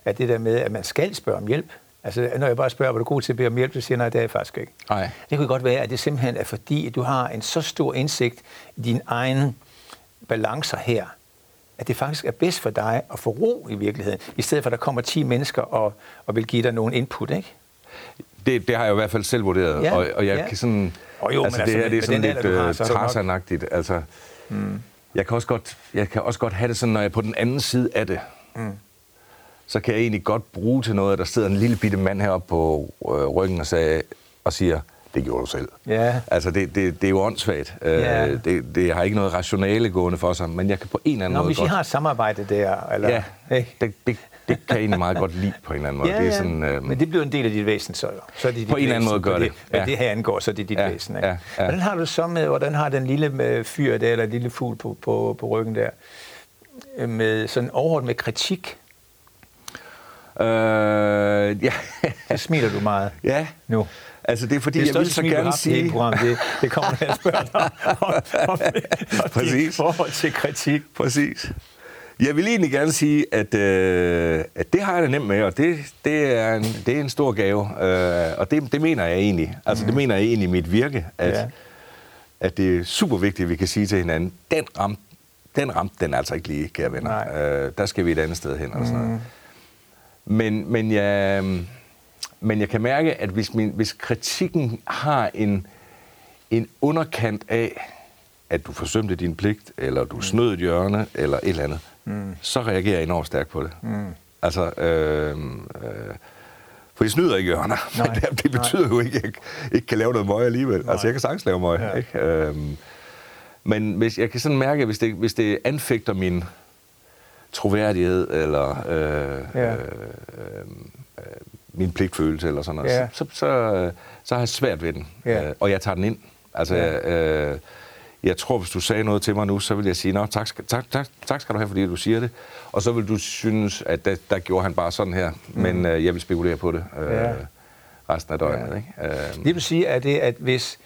[0.04, 1.66] at det der med, at man skal spørge om hjælp.
[2.04, 3.96] Altså, når jeg bare spørger, var du god til at bede om hjælp, så siger
[3.96, 4.72] jeg, nej, det er jeg faktisk ikke.
[4.90, 5.10] Nej.
[5.30, 7.94] Det kunne godt være, at det simpelthen er fordi, at du har en så stor
[7.94, 8.36] indsigt
[8.76, 9.54] i dine egne
[10.28, 11.06] balancer her,
[11.80, 14.68] at det faktisk er bedst for dig at få ro i virkeligheden, i stedet for
[14.68, 15.92] at der kommer 10 mennesker og,
[16.26, 17.54] og vil give dig nogle input, ikke?
[18.46, 20.48] Det, det har jeg i hvert fald selv vurderet, ja, og, og jeg ja.
[20.48, 20.96] kan sådan...
[21.20, 23.64] Oh, jo, altså, det her det er sådan lidt uh, tarsanagtigt.
[23.70, 24.02] Altså,
[24.48, 24.82] mm.
[25.14, 27.20] jeg, kan også godt, jeg kan også godt have det sådan, når jeg er på
[27.20, 28.20] den anden side af det,
[28.54, 28.72] mm.
[29.66, 32.22] så kan jeg egentlig godt bruge til noget, at der sidder en lille bitte mand
[32.22, 34.02] heroppe på øh, ryggen og, sagde,
[34.44, 34.80] og siger,
[35.14, 35.68] det gjorde du selv.
[35.86, 36.20] Ja.
[36.30, 37.74] Altså, det, det, det er jo åndssvagt.
[37.82, 38.26] Ja.
[38.26, 41.12] Øh, det, det har ikke noget rationale gående for sig, men jeg kan på en
[41.12, 41.70] eller anden Nå, måde hvis I godt...
[41.70, 43.08] har et samarbejde der, eller...
[43.08, 43.22] Ja,
[43.56, 43.76] Ikke?
[43.80, 44.16] det, det,
[44.48, 46.10] det kan jeg egentlig meget godt lide på en eller anden måde.
[46.12, 46.36] Ja, det er ja.
[46.36, 48.12] sådan, øh, Men det bliver en del af dit væsen, så, jo.
[48.36, 49.86] så er det dit På en eller anden måde gør det, Hvad ja.
[49.86, 51.16] det her angår, så er det dit Ja, væsen.
[51.16, 51.28] Ikke?
[51.28, 51.64] ja, ja.
[51.64, 54.76] Hvordan har du så med, hvordan har den lille øh, fyr der, eller lille fugl
[54.76, 55.90] på, på, på ryggen der,
[56.96, 58.76] øh, med sådan overordnet med kritik?
[60.40, 61.72] øh, ja,
[62.30, 63.46] Så smiler du meget ja.
[63.68, 63.86] nu.
[64.24, 65.90] Altså, det er fordi, Det jeg vil så gerne haft sige...
[65.90, 68.14] programmet, det, det kommer, jeg spørger dig om, om,
[68.48, 69.76] om dit Præcis.
[69.76, 70.82] forhold til kritik.
[70.96, 71.52] Præcis.
[72.20, 75.56] Jeg vil egentlig gerne sige, at, øh, at det har jeg det nemt med, og
[75.56, 77.60] det, det, er, en, det er en stor gave.
[77.84, 79.58] Øh, og det, det mener jeg egentlig.
[79.66, 81.40] Altså, det mener jeg egentlig i mit virke, at, Ja.
[81.40, 81.46] ja.
[82.40, 85.02] at det er super vigtigt, at vi kan sige til hinanden, den ramte
[85.56, 87.10] den, ramte den altså ikke lige, kære venner.
[87.10, 87.40] Nej.
[87.42, 88.72] Øh, der skal vi et andet sted hen.
[88.74, 89.20] Og sådan noget.
[90.26, 91.44] Men, men, jeg,
[92.40, 95.66] men jeg kan mærke, at hvis, min, hvis kritikken har en,
[96.50, 97.94] en underkant af,
[98.50, 102.36] at du forsømte din pligt, eller du snød et hjørne, eller et eller andet, mm.
[102.40, 103.70] så reagerer jeg enormt stærkt på det.
[103.82, 104.06] Mm.
[104.42, 106.14] Altså, øh, øh,
[106.94, 107.76] for jeg snyder ikke hjørner.
[107.98, 109.32] Nej, det, det betyder jo ikke, at jeg
[109.72, 110.84] ikke kan lave noget møg alligevel.
[110.88, 111.80] Altså, jeg kan sagtens lave møg.
[111.80, 111.92] Ja.
[111.92, 112.18] Ikke?
[112.18, 112.56] Øh,
[113.64, 116.44] men hvis, jeg kan sådan mærke, hvis det, hvis det anfægter min
[117.52, 119.74] troværdighed, eller øh, Ja.
[119.74, 119.78] øh,
[120.38, 120.64] øh,
[121.72, 123.08] min pligtfølelse, eller sådan noget, Ja.
[123.12, 123.90] så, så, så,
[124.24, 125.06] så har jeg svært ved den.
[125.24, 125.48] Ja.
[125.48, 126.18] Øh, og jeg tager den ind.
[126.54, 127.10] Altså, Ja.
[127.52, 127.58] øh,
[128.22, 130.46] jeg tror, hvis du sagde noget til mig nu, så vil jeg sige, Nå, tak,
[130.46, 132.30] skal- tak, tak, tak skal du have, fordi du siger det.
[132.72, 135.30] Og så vil du synes, at der, der gjorde han bare sådan her.
[135.30, 135.60] Mm.
[135.62, 137.32] Men øh, jeg vil spekulere på det øh, Ja.
[138.10, 138.68] resten af døgnet.
[138.70, 138.76] Ja.
[138.76, 139.28] Ikke?
[139.38, 140.78] Øh, Det vil sige, at det, at hvis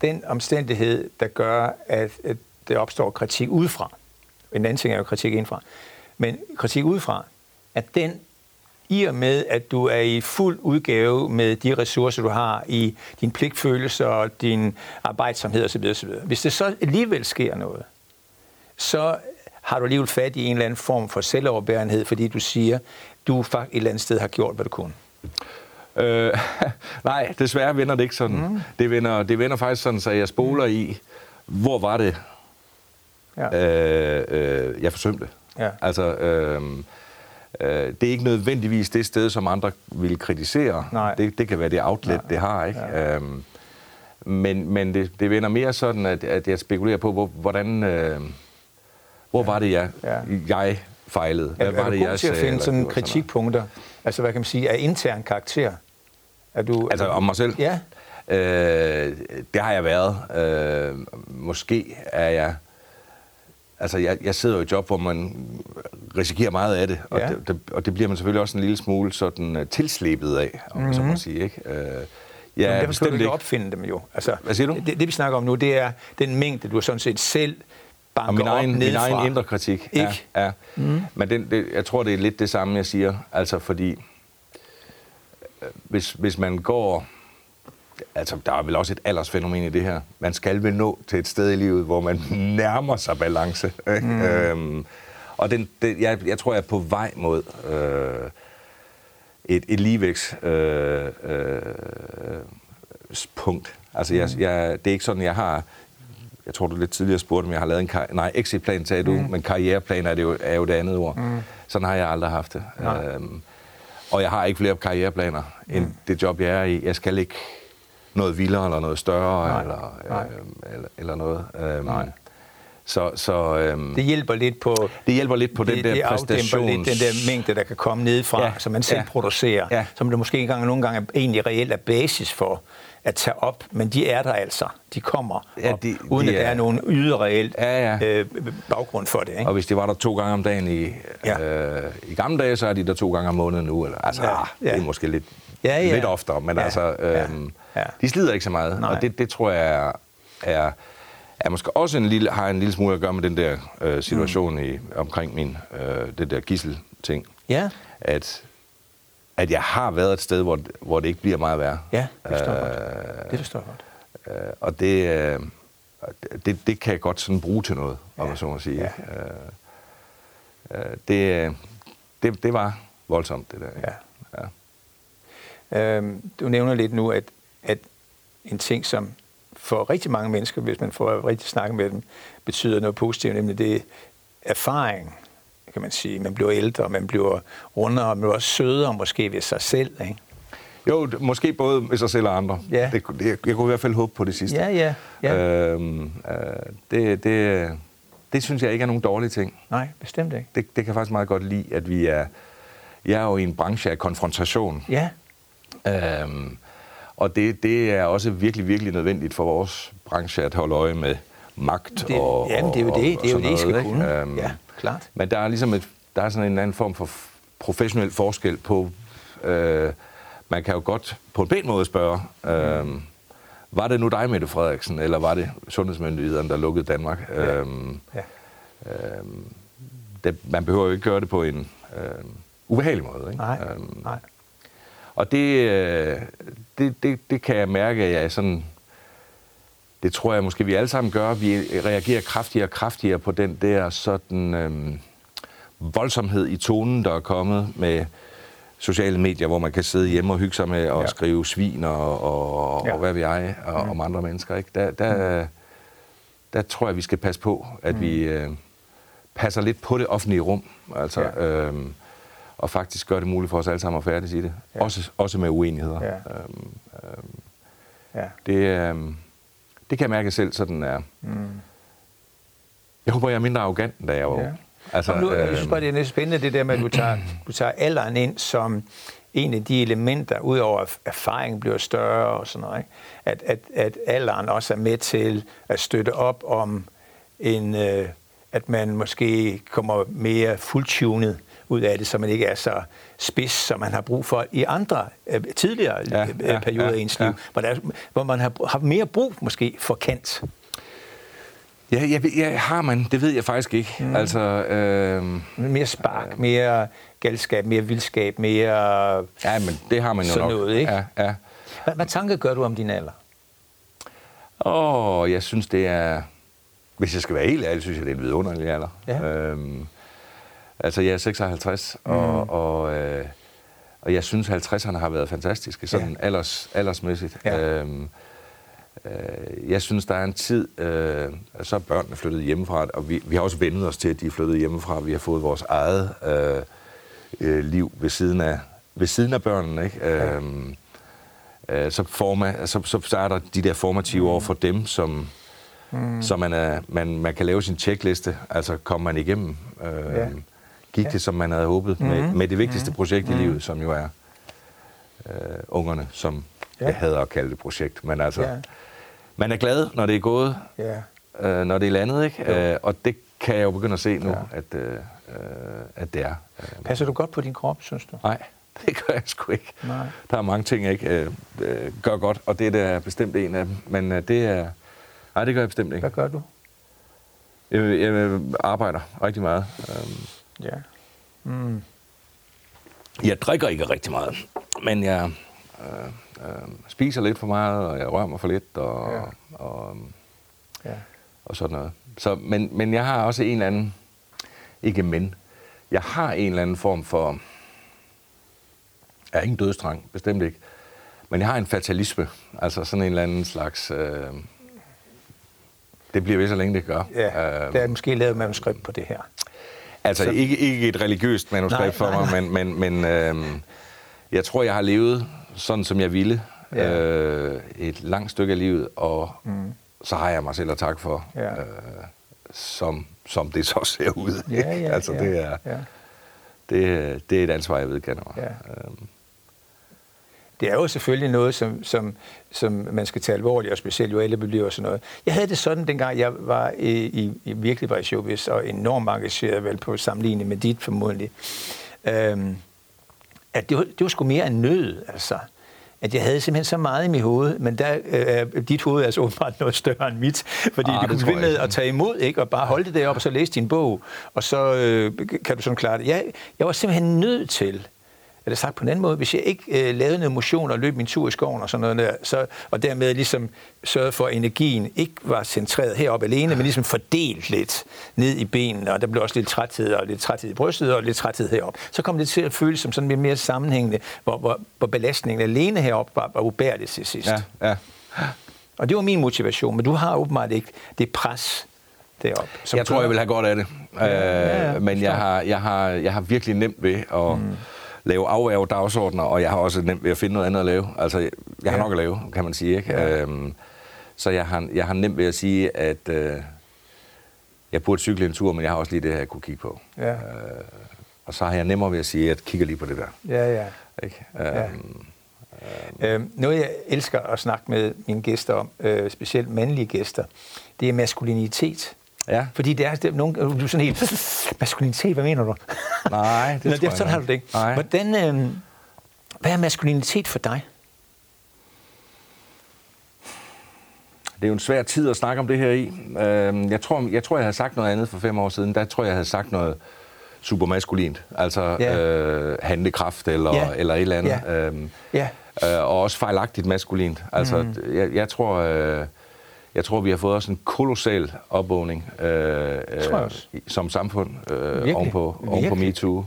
[0.00, 2.36] den omstændighed, der gør, at, at
[2.68, 3.90] der opstår kritik udefra,
[4.52, 5.62] en anden ting er jo kritik indfra,
[6.18, 7.24] men kritik udefra,
[7.74, 8.20] at den
[8.88, 12.94] i og med, at du er i fuld udgave med de ressourcer, du har i
[13.20, 16.08] din pligtfølelse og din arbejdsomhed osv., osv.
[16.24, 17.82] Hvis det så alligevel sker noget,
[18.76, 19.16] så
[19.62, 22.78] har du alligevel fat i en eller anden form for selvoverbærenhed, fordi du siger,
[23.26, 24.92] du faktisk et eller andet sted har gjort, hvad du kunne.
[25.96, 26.32] Øh,
[27.04, 28.36] nej, desværre vender det ikke sådan.
[28.36, 28.60] Mm.
[28.78, 30.98] Det, vender, det vender faktisk sådan, så jeg spoler i,
[31.46, 32.16] hvor var det,
[33.36, 33.56] Ja.
[33.56, 34.24] øh,
[34.74, 35.28] øh, jeg forsømte.
[35.58, 35.70] Ja.
[35.82, 36.62] Altså, øh,
[37.60, 37.68] øh,
[38.00, 40.84] det er ikke nødvendigvis det sted, som andre vil kritisere.
[40.92, 41.14] Nej.
[41.14, 42.64] Det, det kan være det outlet, det har.
[42.64, 42.80] ikke.
[42.80, 43.14] Ja.
[43.16, 43.44] Øhm,
[44.26, 48.20] men men det, det vender mere sådan, at, at jeg spekulerer på, hvor, hvordan, øh,
[49.30, 50.18] hvor var det, jeg, Ja.
[50.48, 50.78] jeg
[51.08, 51.48] fejlede?
[51.48, 53.62] Hvad Er, var er det, jeg til at finde sådan kritikpunkter,
[54.04, 55.72] altså hvad kan man sige, af intern karakter?
[56.54, 57.54] Er du, Altså om mig selv?
[57.58, 57.78] Ja.
[58.28, 59.16] Øh,
[59.54, 60.16] det har jeg været.
[60.36, 60.94] Øh,
[61.28, 62.54] måske er jeg...
[63.78, 65.36] Altså, jeg, jeg sidder jo i et job, hvor man
[66.16, 67.28] risikerer meget af det, og, Ja.
[67.28, 70.60] det, det, og det bliver man selvfølgelig også en lille smule sådan uh, tilslebet af,
[70.70, 71.60] om man så må sige, ikke?
[71.64, 71.74] Øh,
[72.56, 74.00] Ja, jeg men er derfor skal du ikke opfinde dem jo.
[74.14, 74.74] Altså, Hvad siger du?
[74.86, 77.56] Det, det, vi snakker om nu, det er den mængde, du sådan set selv
[78.14, 79.10] banker Og min egen, op min nedefra.
[79.12, 79.88] egen indre kritik.
[79.92, 80.24] Ikke?
[80.34, 80.50] Ja, ja.
[80.76, 81.00] Mm.
[81.14, 83.14] Men den, det, jeg tror, det er lidt det samme, jeg siger.
[83.32, 83.90] Altså, fordi
[85.62, 87.06] øh, hvis, hvis man går...
[88.14, 90.00] Altså, der er vel også et aldersfænomen i det her.
[90.18, 92.20] Man skal vel nå til et sted i livet, hvor man
[92.56, 93.66] nærmer sig balance.
[93.96, 94.06] Ikke?
[94.06, 94.22] Mm.
[94.22, 94.86] Øhm,
[95.36, 98.30] og den, det, jeg, jeg tror, jeg er på vej mod øh,
[99.44, 101.62] et, et ligevægts øh, øh,
[103.34, 103.74] punkt.
[103.94, 105.62] Altså, jeg, jeg, det er ikke sådan, jeg har...
[106.46, 107.88] Jeg tror, du lidt tidligere spurgte, om jeg har lavet en...
[107.88, 109.30] Kar- nej, exitplan sagde du, mm.
[109.30, 111.16] men karriereplan er, det jo, er jo det andet ord.
[111.16, 111.38] Mm.
[111.66, 112.62] Sådan har jeg aldrig haft det.
[112.80, 113.06] Nej.
[113.08, 113.42] Øhm,
[114.10, 115.92] og jeg har ikke flere karriereplaner end Mm.
[116.08, 116.80] det job, jeg er i.
[116.84, 117.34] Jeg skal ikke
[118.16, 120.22] noget vildere eller noget større Nej, eller, nej.
[120.24, 121.44] øh, eller, eller noget.
[121.60, 122.08] Øhm, Nej.
[122.88, 124.88] Så, så øhm, Det hjælper lidt på...
[125.06, 126.66] det hjælper lidt på det, den der det præstations...
[126.76, 129.66] lidt den der mængde, der kan komme nedefra, ja, Ja, som man selv ja, producerer,
[129.70, 129.86] ja.
[129.94, 132.62] som det måske engang nogle gange er egentlig reelt er basis for
[133.04, 134.64] at tage op, men de er der altså.
[134.94, 137.96] De kommer, Ja, op, de- uden de at der er- er nogen ydre reelt Ja,
[137.96, 138.06] ja.
[138.06, 138.26] Øh,
[138.68, 139.28] baggrund for det.
[139.32, 139.46] Ikke?
[139.46, 140.86] Og hvis det var der to gange om dagen i,
[141.24, 141.40] Ja.
[141.40, 143.84] øh, i gamle dage, så er de der to gange om måneden nu.
[143.84, 144.70] Eller, altså, Ja, ja, ja.
[144.74, 145.24] det er måske lidt,
[145.64, 145.94] Ja, ja.
[145.94, 147.50] lidt oftere, men Ja, altså, øhm, ja.
[148.00, 148.80] De slider ikke så meget.
[148.80, 148.94] Nej.
[148.94, 149.92] Og det, det tror jeg er,
[150.42, 150.72] er,
[151.40, 154.02] er måske også en lille, har en lille smule at gøre med den der øh,
[154.02, 154.62] situation mm.
[154.64, 157.26] i, omkring min, øh, det der gissel-ting.
[157.48, 157.70] Ja,
[158.00, 158.42] At,
[159.36, 161.78] at jeg har været et sted, hvor, hvor det ikke bliver meget værre.
[161.92, 162.60] ja, det forstår jeg
[163.16, 163.30] godt.
[163.30, 163.82] Det forstår jeg godt.
[164.46, 165.40] Øh, og det, øh,
[166.46, 168.28] det, det kan jeg godt sådan bruge til noget, om Ja.
[168.28, 168.80] man så må sige.
[168.80, 168.90] Ja.
[170.74, 171.56] Øh, øh, det,
[172.22, 173.68] det, det var voldsomt, det der.
[173.88, 173.92] Ja.
[174.38, 174.46] Ja.
[175.96, 177.24] Øhm, du nævner lidt nu, at,
[177.66, 177.78] at
[178.44, 179.12] en ting, som
[179.56, 182.02] for rigtig mange mennesker, hvis man får rigtig snakke med dem,
[182.44, 183.80] betyder noget positivt, nemlig det er
[184.42, 185.14] erfaring,
[185.72, 186.18] kan man sige.
[186.18, 187.40] Man bliver ældre, man bliver
[187.76, 190.00] rundere, man bliver også sødere måske ved sig selv.
[190.00, 190.16] Ikke?
[190.88, 192.60] Jo, måske både med sig selv og andre.
[192.70, 192.90] Ja.
[192.92, 194.56] Det, det, jeg kunne i hvert fald håbe på det sidste.
[194.56, 195.34] Ja, ja, ja.
[195.36, 196.10] Øhm, øh,
[196.90, 197.70] det, det,
[198.32, 199.54] det synes jeg ikke er nogen dårlige ting.
[199.70, 200.46] Nej, bestemt ikke.
[200.54, 202.26] Det, det kan jeg faktisk meget godt lide, at vi er...
[203.04, 204.84] Jeg er jo i en branche af konfrontation.
[204.88, 205.08] Ja,
[205.86, 206.58] Øhm,
[207.16, 211.16] og det, det er også virkelig, virkelig nødvendigt for vores branche at holde øje med
[211.56, 213.84] magt det, og jamen, det er jo det, det, er jo det I skal noget,
[213.86, 214.20] kunne.
[214.20, 215.10] Øhm, Ja, klart.
[215.14, 217.08] Men der er ligesom et, der er sådan en anden form for
[217.58, 218.90] professionel forskel på...
[219.44, 219.92] Øh,
[220.48, 222.86] man kan jo godt på en pæn måde spørge, øh,
[223.72, 227.28] var det nu dig, Mette Frederiksen, eller var det sundhedsmyndighederne, der lukkede Danmark?
[227.34, 227.54] Ja.
[227.56, 228.20] Øhm, Ja.
[230.24, 232.24] det, man behøver jo ikke gøre det på en øh,
[232.68, 233.24] ubehagelig måde.
[233.32, 233.36] Ikke?
[233.36, 234.18] Nej, Øhm, nej.
[235.14, 236.16] og det, øh,
[236.78, 238.64] det, det, det kan jeg mærke, at jeg er sådan...
[240.02, 241.34] Det tror jeg måske, vi alle sammen gør.
[241.34, 244.98] Vi reagerer kraftigere og kraftigere på den der sådan øhm,
[245.78, 248.04] voldsomhed i tonen, der er kommet med
[248.78, 251.06] sociale medier, hvor man kan sidde hjemme og hygge sig med at Ja.
[251.06, 252.92] skrive svin og, og, Ja.
[252.92, 253.90] og hvad vi jeg, og, mm.
[253.90, 254.56] om andre mennesker.
[254.56, 254.70] Ikke?
[254.74, 255.46] Der, der,
[256.52, 258.00] der tror jeg, vi skal passe på, at mm.
[258.00, 258.50] vi øh,
[259.34, 260.64] passer lidt på det offentlige rum.
[260.96, 261.44] Altså, ja.
[261.44, 261.94] øhm,
[262.58, 264.52] og faktisk gør det muligt for os alle sammen at færdes i det.
[264.74, 264.80] Ja.
[264.82, 266.00] Også, også med uenigheder.
[266.02, 266.14] Ja.
[266.14, 266.70] Øhm,
[267.04, 267.40] øhm,
[268.14, 268.24] Ja.
[268.46, 269.16] det, øhm,
[269.90, 271.00] det kan jeg mærke selv, sådan er.
[271.20, 271.48] Mm.
[273.06, 274.48] Jeg håber, jeg er mindre arrogant, end da jeg var Ja.
[274.92, 276.80] Altså, Og nu, jeg synes øhm, bare, det er lidt spændende, det der med, at
[276.80, 278.82] du tager, du tager alderen ind som
[279.34, 282.90] en af de elementer, udover at erfaringen bliver større og sådan noget, ikke?
[283.24, 286.84] At, at, at alderen også er med til at støtte op om
[287.40, 288.08] en, øh,
[288.52, 291.38] at man måske kommer mere fuldtunet
[291.68, 292.82] ud af det, så man ikke er så
[293.18, 297.00] spids, som man har brug for i andre øh, tidligere Ja, ja, perioder ja, i
[297.00, 297.32] ens liv, ja.
[297.52, 297.76] hvor, der, er-
[298.12, 300.42] hvor man har haft mere brug måske for kant.
[301.92, 303.06] Ja, jeg, ja, har man?
[303.10, 303.96] Det ved jeg faktisk ikke.
[303.98, 304.16] Mm.
[304.16, 306.88] Altså, øhm, Mere spark, mere
[307.20, 308.72] galskab, mere vildskab, mere...
[309.44, 310.58] ja, men det har man jo Sådan nok.
[310.58, 310.92] noget, ikke?
[310.92, 311.34] Ja, ja.
[311.84, 313.10] Hvad, hvad tanker gør du om din alder?
[314.66, 316.22] Åh, jeg synes, det er...
[316.96, 318.88] Hvis jeg skal være helt ærlig, synes jeg, det er en vidunderlig alder.
[319.06, 319.20] Ja.
[319.22, 319.86] Øhm,
[320.78, 322.12] altså, jeg er 56, mm.
[322.12, 323.24] og, og, øh,
[324.02, 326.26] og jeg synes, 50'erne har været fantastiske, sådan ja.
[326.26, 327.38] alders, aldersmæssigt.
[327.44, 327.60] Ja.
[327.60, 328.08] Øhm,
[329.04, 330.80] øh, jeg synes, der er en tid...
[330.80, 334.20] Øh, så er børnene flyttet hjemmefra, og vi, vi har også vendet os til, at
[334.20, 335.00] de er flyttet hjemmefra.
[335.00, 336.62] Vi har fået vores eget øh,
[337.40, 338.58] øh, liv ved siden af,
[338.94, 339.98] ved siden af børnene, ikke?
[340.02, 340.34] Ja.
[340.34, 340.76] Øhm,
[341.68, 345.28] øh, så, forma, så, så starter de der formative år for dem, som,
[345.90, 346.22] mm.
[346.22, 349.56] så man, er, man, man kan lave sin checkliste, altså kommer man igennem.
[349.82, 350.28] Øh, Ja.
[350.96, 351.10] Gik Ja.
[351.10, 352.06] det, som man havde håbet, mm.
[352.06, 352.36] med, Mhm.
[352.36, 353.38] med det vigtigste projekt Mhm.
[353.38, 354.08] i livet, som jo er
[355.30, 355.34] øh,
[355.68, 356.44] ungerne, som
[356.80, 356.84] Ja.
[356.86, 358.04] jeg hader at kalde det projekt.
[358.04, 358.56] Men altså, Ja.
[359.36, 361.02] man er glad, når det er gået, Ja.
[361.40, 362.72] øh, når det er landet, ikke?
[362.72, 364.36] Øh, og det kan jeg jo begynde at se nu, Ja.
[364.52, 365.00] at, øh, øh,
[365.96, 366.34] at det er.
[366.60, 368.18] Øh, Passer du godt på din krop, synes du?
[368.22, 368.42] Nej,
[368.86, 369.72] det gør jeg sgu ikke.
[369.84, 370.06] Nej.
[370.30, 371.30] Der er mange ting, jeg ikke øh,
[371.60, 373.76] øh, gør godt, og det er bestemt en af dem.
[373.86, 374.68] Men øh, det er...
[375.34, 376.00] Nej, det gør jeg bestemt ikke.
[376.00, 376.42] Hvad gør du?
[377.70, 379.64] Jeg, jeg arbejder rigtig meget.
[379.88, 380.26] Øhm,
[380.62, 380.70] Ja.
[381.44, 381.82] Mm.
[383.24, 384.36] Jeg drikker ikke rigtig meget,
[384.82, 385.30] men jeg
[385.80, 386.06] øh,
[386.48, 389.18] øh, spiser lidt for meget, og jeg rører mig for lidt, og, Ja.
[389.18, 389.24] ja.
[389.64, 389.96] og,
[390.84, 390.94] Ja.
[391.44, 391.92] og sådan noget.
[392.18, 393.94] Så, men, men jeg har også en eller anden...
[394.82, 395.34] Ikke men.
[395.90, 397.38] Jeg har en eller anden form for...
[399.32, 400.58] Jeg er ingen dødstrang, bestemt ikke.
[401.28, 402.28] Men jeg har en fatalisme.
[402.58, 403.90] Altså sådan en eller anden slags...
[403.90, 404.26] Øh,
[406.14, 407.04] det bliver ved så længe det gør.
[407.14, 407.66] ja.
[407.66, 409.20] Øh, Der er måske lavet manuskript på det her.
[410.08, 413.46] Altså Så- ikke, ikke et religiøst manuskript Nej, for nej, mig, men, men, men øh,
[414.32, 416.42] jeg tror, jeg har levet sådan, som jeg ville
[416.74, 417.00] Ja.
[417.00, 419.72] øh, et langt stykke af livet, og Mm.
[420.04, 421.50] så har jeg mig selv at takke for, Ja.
[421.52, 421.66] øh,
[422.52, 424.42] som, som det så ser ud.
[424.50, 425.76] Ja, ja, altså, ja, det, er, ja.
[426.70, 428.44] det, det er et ansvar, jeg vedkender mig.
[428.44, 428.72] Ja.
[428.72, 428.98] Øhm,
[430.60, 432.16] Det er jo selvfølgelig noget, som, som,
[432.52, 435.02] som man skal tage alvorligt, og specielt jo alle bliver og sådan noget.
[435.26, 438.68] Jeg havde det sådan, dengang jeg var i, i, i virkelig var i showbiz, og
[438.68, 441.30] enormt engageret vel på sammenligning med dit formodentlig,
[442.04, 442.56] øhm,
[443.54, 445.38] at det var, det var sgu mere en nød, altså.
[446.00, 449.06] At jeg havde simpelthen så meget i mit hoved, men der øh, dit hoved er
[449.06, 452.16] altså åbenbart noget større end mit, fordi det du kunne blive med at tage imod,
[452.16, 452.40] ikke?
[452.40, 454.00] og bare holde det deroppe, og så læse din bog,
[454.34, 455.12] og så øh,
[455.44, 456.06] kan du sådan klare det.
[456.06, 456.24] Jeg,
[456.58, 457.86] jeg var simpelthen nødt til,
[458.46, 460.96] eller sagt på en anden måde, hvis jeg ikke øh, lavede noget motion og løb
[460.96, 463.48] min tur i skoven og sådan noget der, så, og dermed ligesom
[463.84, 467.84] sørgede for, at energien ikke var centreret heroppe alene, men ligesom fordelt lidt
[468.16, 471.02] ned i benene, og der blev også lidt træthed, og lidt træthed i brystet, og
[471.02, 471.78] lidt træthed heroppe.
[471.90, 475.42] Så kom det til at føles som sådan lidt mere sammenhængende, hvor, hvor, hvor belastningen
[475.42, 477.28] alene heroppe var, var ubærligt til sidst.
[477.28, 477.76] ja, ja.
[478.78, 480.68] Og det var min motivation, men du har åbenbart ikke
[480.98, 481.66] det pres
[482.22, 482.50] deroppe.
[482.64, 483.66] som Jeg tror, jeg vil have godt af det.
[484.00, 487.56] ja, ja, Øh, men jeg har, jeg, har, jeg har virkelig nemt ved at mm.
[488.06, 490.88] Lave afværge dagsordner, og jeg har også nemt ved at finde noget andet at lave.
[490.98, 491.30] Altså, jeg
[491.72, 491.82] har Ja.
[491.82, 492.76] nok at lave, kan man sige.
[492.76, 492.92] Ikke?
[492.92, 493.20] Ja.
[493.22, 493.54] Øhm,
[494.16, 496.36] så jeg har, jeg har nemt ved at sige, at øh,
[497.72, 499.60] jeg burde cykle en tur, men jeg har også lige det her, jeg kunne kigge
[499.60, 499.80] på.
[499.98, 500.14] Ja,
[501.26, 503.06] Og så har jeg nemmere ved at sige, at jeg kigger lige på det der.
[503.28, 503.66] ja, ja.
[504.02, 504.26] Ikke?
[504.38, 504.64] Ja.
[504.64, 505.06] Øhm,
[506.00, 510.24] Øhm, noget, jeg elsker at snakke med mine gæster om, øh, specielt mandlige gæster,
[510.80, 511.94] det er maskulinitet.
[512.28, 512.46] Ja.
[512.54, 515.54] Fordi det er, det er nogen, du er sådan helt, maskulinitet, hvad mener du?
[516.10, 517.46] Nej, det Nå, det, jeg sådan har du det ikke.
[517.54, 517.74] Nej.
[517.74, 518.50] Hvordan, øh,
[519.40, 520.64] hvad er maskulinitet for dig?
[524.36, 525.92] Det er jo en svær tid at snakke om det her i.
[526.18, 528.74] Øhm, Jeg tror, jeg, tror, jeg havde sagt noget andet for fem år siden.
[528.74, 529.74] Der tror jeg, jeg havde sagt noget
[530.40, 531.22] supermaskulint.
[531.36, 531.96] Altså Ja.
[531.98, 533.68] øh, handlekraft eller, Ja.
[533.76, 534.40] eller et eller andet.
[534.46, 534.52] Ja.
[534.66, 535.28] Øhm, Ja,
[535.64, 537.24] øh, og også fejlagtigt maskulint.
[537.32, 537.94] Altså, mm.
[537.96, 539.06] jeg, jeg, tror, øh,
[539.76, 543.30] jeg tror, vi har fået også en kolossal opvågning øh, øh,
[543.66, 544.96] som samfund øh, Virkelig.
[544.96, 545.74] ovenpå, ovenpå.
[545.74, 546.24] MeToo.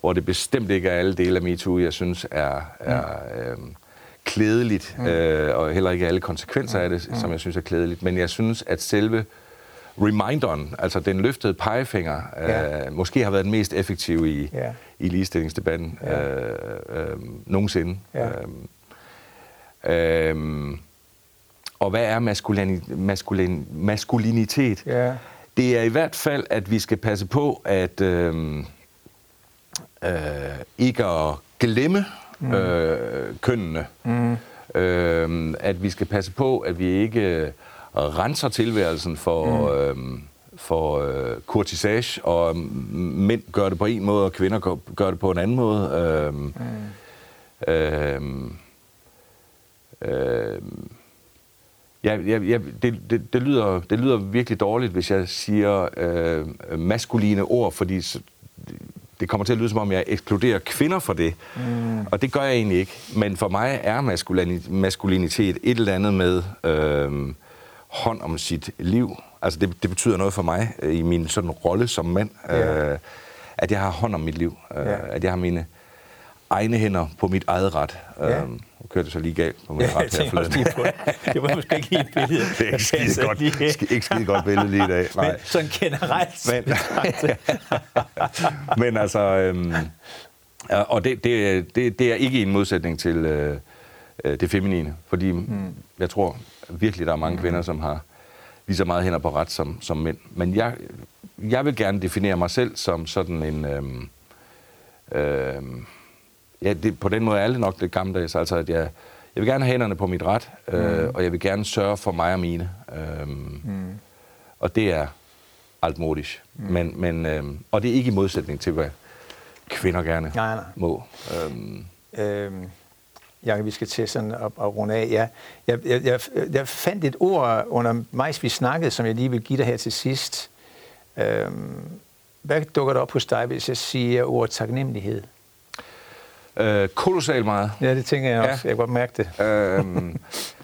[0.00, 3.02] Hvor det bestemt ikke er alle dele af MeToo, jeg synes er, er
[3.36, 3.56] øh,
[4.24, 5.06] klædeligt, mm.
[5.06, 8.02] øh, og heller ikke alle konsekvenser af det, som jeg synes er klædeligt.
[8.02, 9.24] Men jeg synes, at selve
[10.02, 12.86] reminderen, altså den løftede pegefinger, Ja.
[12.86, 14.72] øh, måske har været den mest effektive i, Ja.
[14.98, 16.28] i ligestillingsdebatten Ja.
[16.28, 16.58] øh,
[16.88, 17.16] øh,
[17.46, 17.98] nogensinde.
[18.14, 18.28] Ja.
[18.28, 18.68] Øhm,
[19.94, 20.78] øhm,
[21.84, 24.82] og hvad er maskulini, maskulin, maskulinitet?
[24.86, 25.14] ja,
[25.56, 28.66] Det er i hvert fald, at vi skal passe på, at øhm,
[30.04, 30.14] øh,
[30.78, 32.04] ikke at glemme
[32.40, 32.52] mm.
[32.52, 33.86] øh, kønnene.
[34.04, 34.36] mm,
[34.74, 37.48] Øhm, at vi skal passe på, at vi ikke øh,
[37.94, 39.78] renser tilværelsen for, mm.
[39.78, 40.22] øhm,
[40.56, 42.62] for øh, kurtisage, og mm,
[43.00, 45.90] mænd gør det på en måde, og kvinder gør, gør det på en anden måde.
[45.90, 46.54] Øhm,
[47.66, 47.72] mm.
[47.72, 48.56] øhm,
[50.02, 50.90] øhm,
[52.04, 56.46] Ja, ja, ja det, det, det, lyder, det lyder virkelig dårligt, hvis jeg siger øh,
[56.78, 58.00] maskuline ord, fordi
[59.20, 61.34] det kommer til at lyde, som om jeg ekskluderer kvinder for det.
[61.56, 62.06] Mm.
[62.10, 62.92] Og det gør jeg egentlig ikke.
[63.16, 67.34] Men for mig er maskulini- maskulinitet et eller andet med øh,
[67.88, 69.16] hånd om sit liv.
[69.42, 72.92] Altså det, det betyder noget for mig øh, i min sådan rolle som mand, Ja.
[72.92, 72.98] øh,
[73.58, 74.56] at jeg har hånd om mit liv.
[74.76, 74.96] Øh, Ja.
[75.08, 75.66] At jeg har mine
[76.50, 77.98] egne hænder på mit eget ret.
[78.20, 78.30] Øh,
[78.84, 80.64] nu kørte det så lige galt på min ja ret her forleden.
[81.32, 81.42] det.
[81.42, 82.44] Var måske ikke et billede.
[82.58, 83.40] Det er ikke skide passer godt,
[83.90, 85.08] ikke skide godt billede lige i dag.
[85.14, 85.40] Men Nej.
[85.44, 86.52] sådan generelt.
[86.52, 86.74] Men,
[88.84, 89.74] men altså, øhm,
[90.68, 93.56] og det, det, det, det er ikke en modsætning til øh,
[94.24, 95.74] øh, det feminine, fordi mm.
[95.98, 96.36] jeg tror
[96.68, 97.42] virkelig, der er mange mm.
[97.42, 98.00] kvinder, som har
[98.66, 100.16] lige så meget hænder på ret som, som mænd.
[100.30, 100.74] Men jeg,
[101.38, 103.64] jeg vil gerne definere mig selv som sådan en...
[103.64, 104.08] Øhm,
[105.12, 105.86] øhm,
[106.64, 108.78] ja, det, på den måde er alle nok lidt gammeldags, altså at jeg,
[109.34, 111.14] jeg vil gerne have hænderne på mit ret, øh, mm.
[111.14, 112.70] og jeg vil gerne sørge for mig og mine.
[112.96, 113.84] Øhm, Mm.
[114.60, 115.06] og det er
[115.82, 116.42] altmodisk.
[116.54, 116.64] Mm.
[116.72, 118.88] Men, men, øhm, og det er ikke i modsætning til, hvad
[119.70, 120.64] kvinder gerne Nej, nej.
[120.76, 121.02] må.
[121.44, 121.84] Øhm,
[122.18, 122.66] Øhm,
[123.44, 125.08] Jakob, vi skal til sådan at, at runde af.
[125.10, 125.28] Ja,
[125.66, 126.20] jeg, jeg, jeg,
[126.52, 129.76] jeg fandt et ord under mig, vi snakkede, som jeg lige vil give dig her
[129.76, 130.50] til sidst.
[131.16, 131.74] Øhm,
[132.42, 135.22] hvad dukker der op hos dig, hvis jeg siger ordet taknemmelighed?
[136.56, 137.70] Øh, kolossalt meget.
[137.80, 138.52] Ja, det tænker jeg Ja.
[138.52, 138.68] også.
[138.68, 139.44] Jeg kan godt mærke det.
[139.46, 140.20] øhm,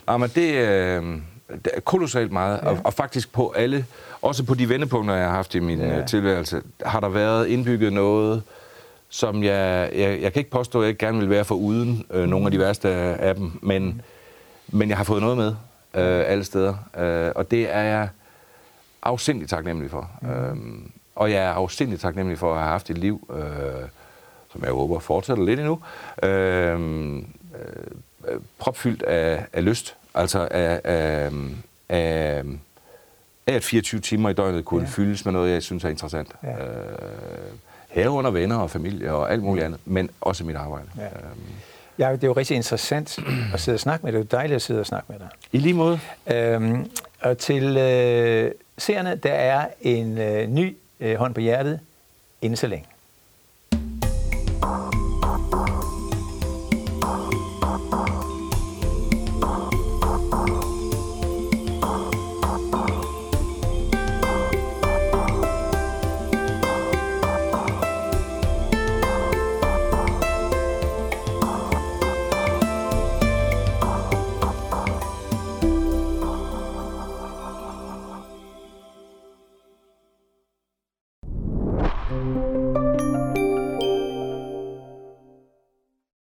[0.08, 1.16] jamen det, øh,
[1.64, 2.68] det er kolossalt meget, ja.
[2.68, 3.84] og, og faktisk på alle,
[4.22, 5.96] også på de vendepunkter, jeg har haft i min Ja.
[5.98, 6.06] ja.
[6.06, 8.42] tilværelse, har der været indbygget noget,
[9.08, 12.04] som jeg, jeg, jeg kan ikke påstå, at jeg ikke gerne vil være for uden
[12.10, 14.02] øh, nogle af de værste af, dem, men,
[14.68, 15.48] men jeg har fået noget med
[15.94, 18.08] øh, alle steder, øh, og det er jeg
[19.02, 20.10] afsindig taknemmelig for.
[20.22, 20.30] Mm.
[20.30, 23.44] Øhm, og jeg er afsindig taknemmelig for at have haft et liv, øh,
[24.52, 25.78] som jeg håber fortsætter lidt endnu,
[26.22, 27.16] øh,
[28.28, 29.96] øh, propfyldt af, af lyst.
[30.14, 31.30] Altså af, af,
[31.88, 32.42] af,
[33.46, 34.88] af at 24 timer i døgnet kunne Ja.
[34.90, 36.28] fyldes med noget, jeg synes er interessant.
[36.42, 36.64] Ja.
[36.66, 36.98] Øh,
[37.88, 40.86] herunder venner og familie og alt muligt andet, men også mit arbejde.
[40.98, 41.04] Ja.
[41.04, 41.40] Øhm,
[41.98, 43.18] Ja, det er jo rigtig interessant
[43.54, 44.18] at sidde og snakke med dig.
[44.20, 45.28] Det er jo dejligt at sidde og snakke med dig.
[45.52, 46.00] I lige måde.
[46.32, 46.90] Øhm,
[47.20, 51.80] og til øh, seerne, der er en øh, ny øh, hånd på hjertet
[52.42, 52.86] inden så længe.
[54.62, 55.99] thank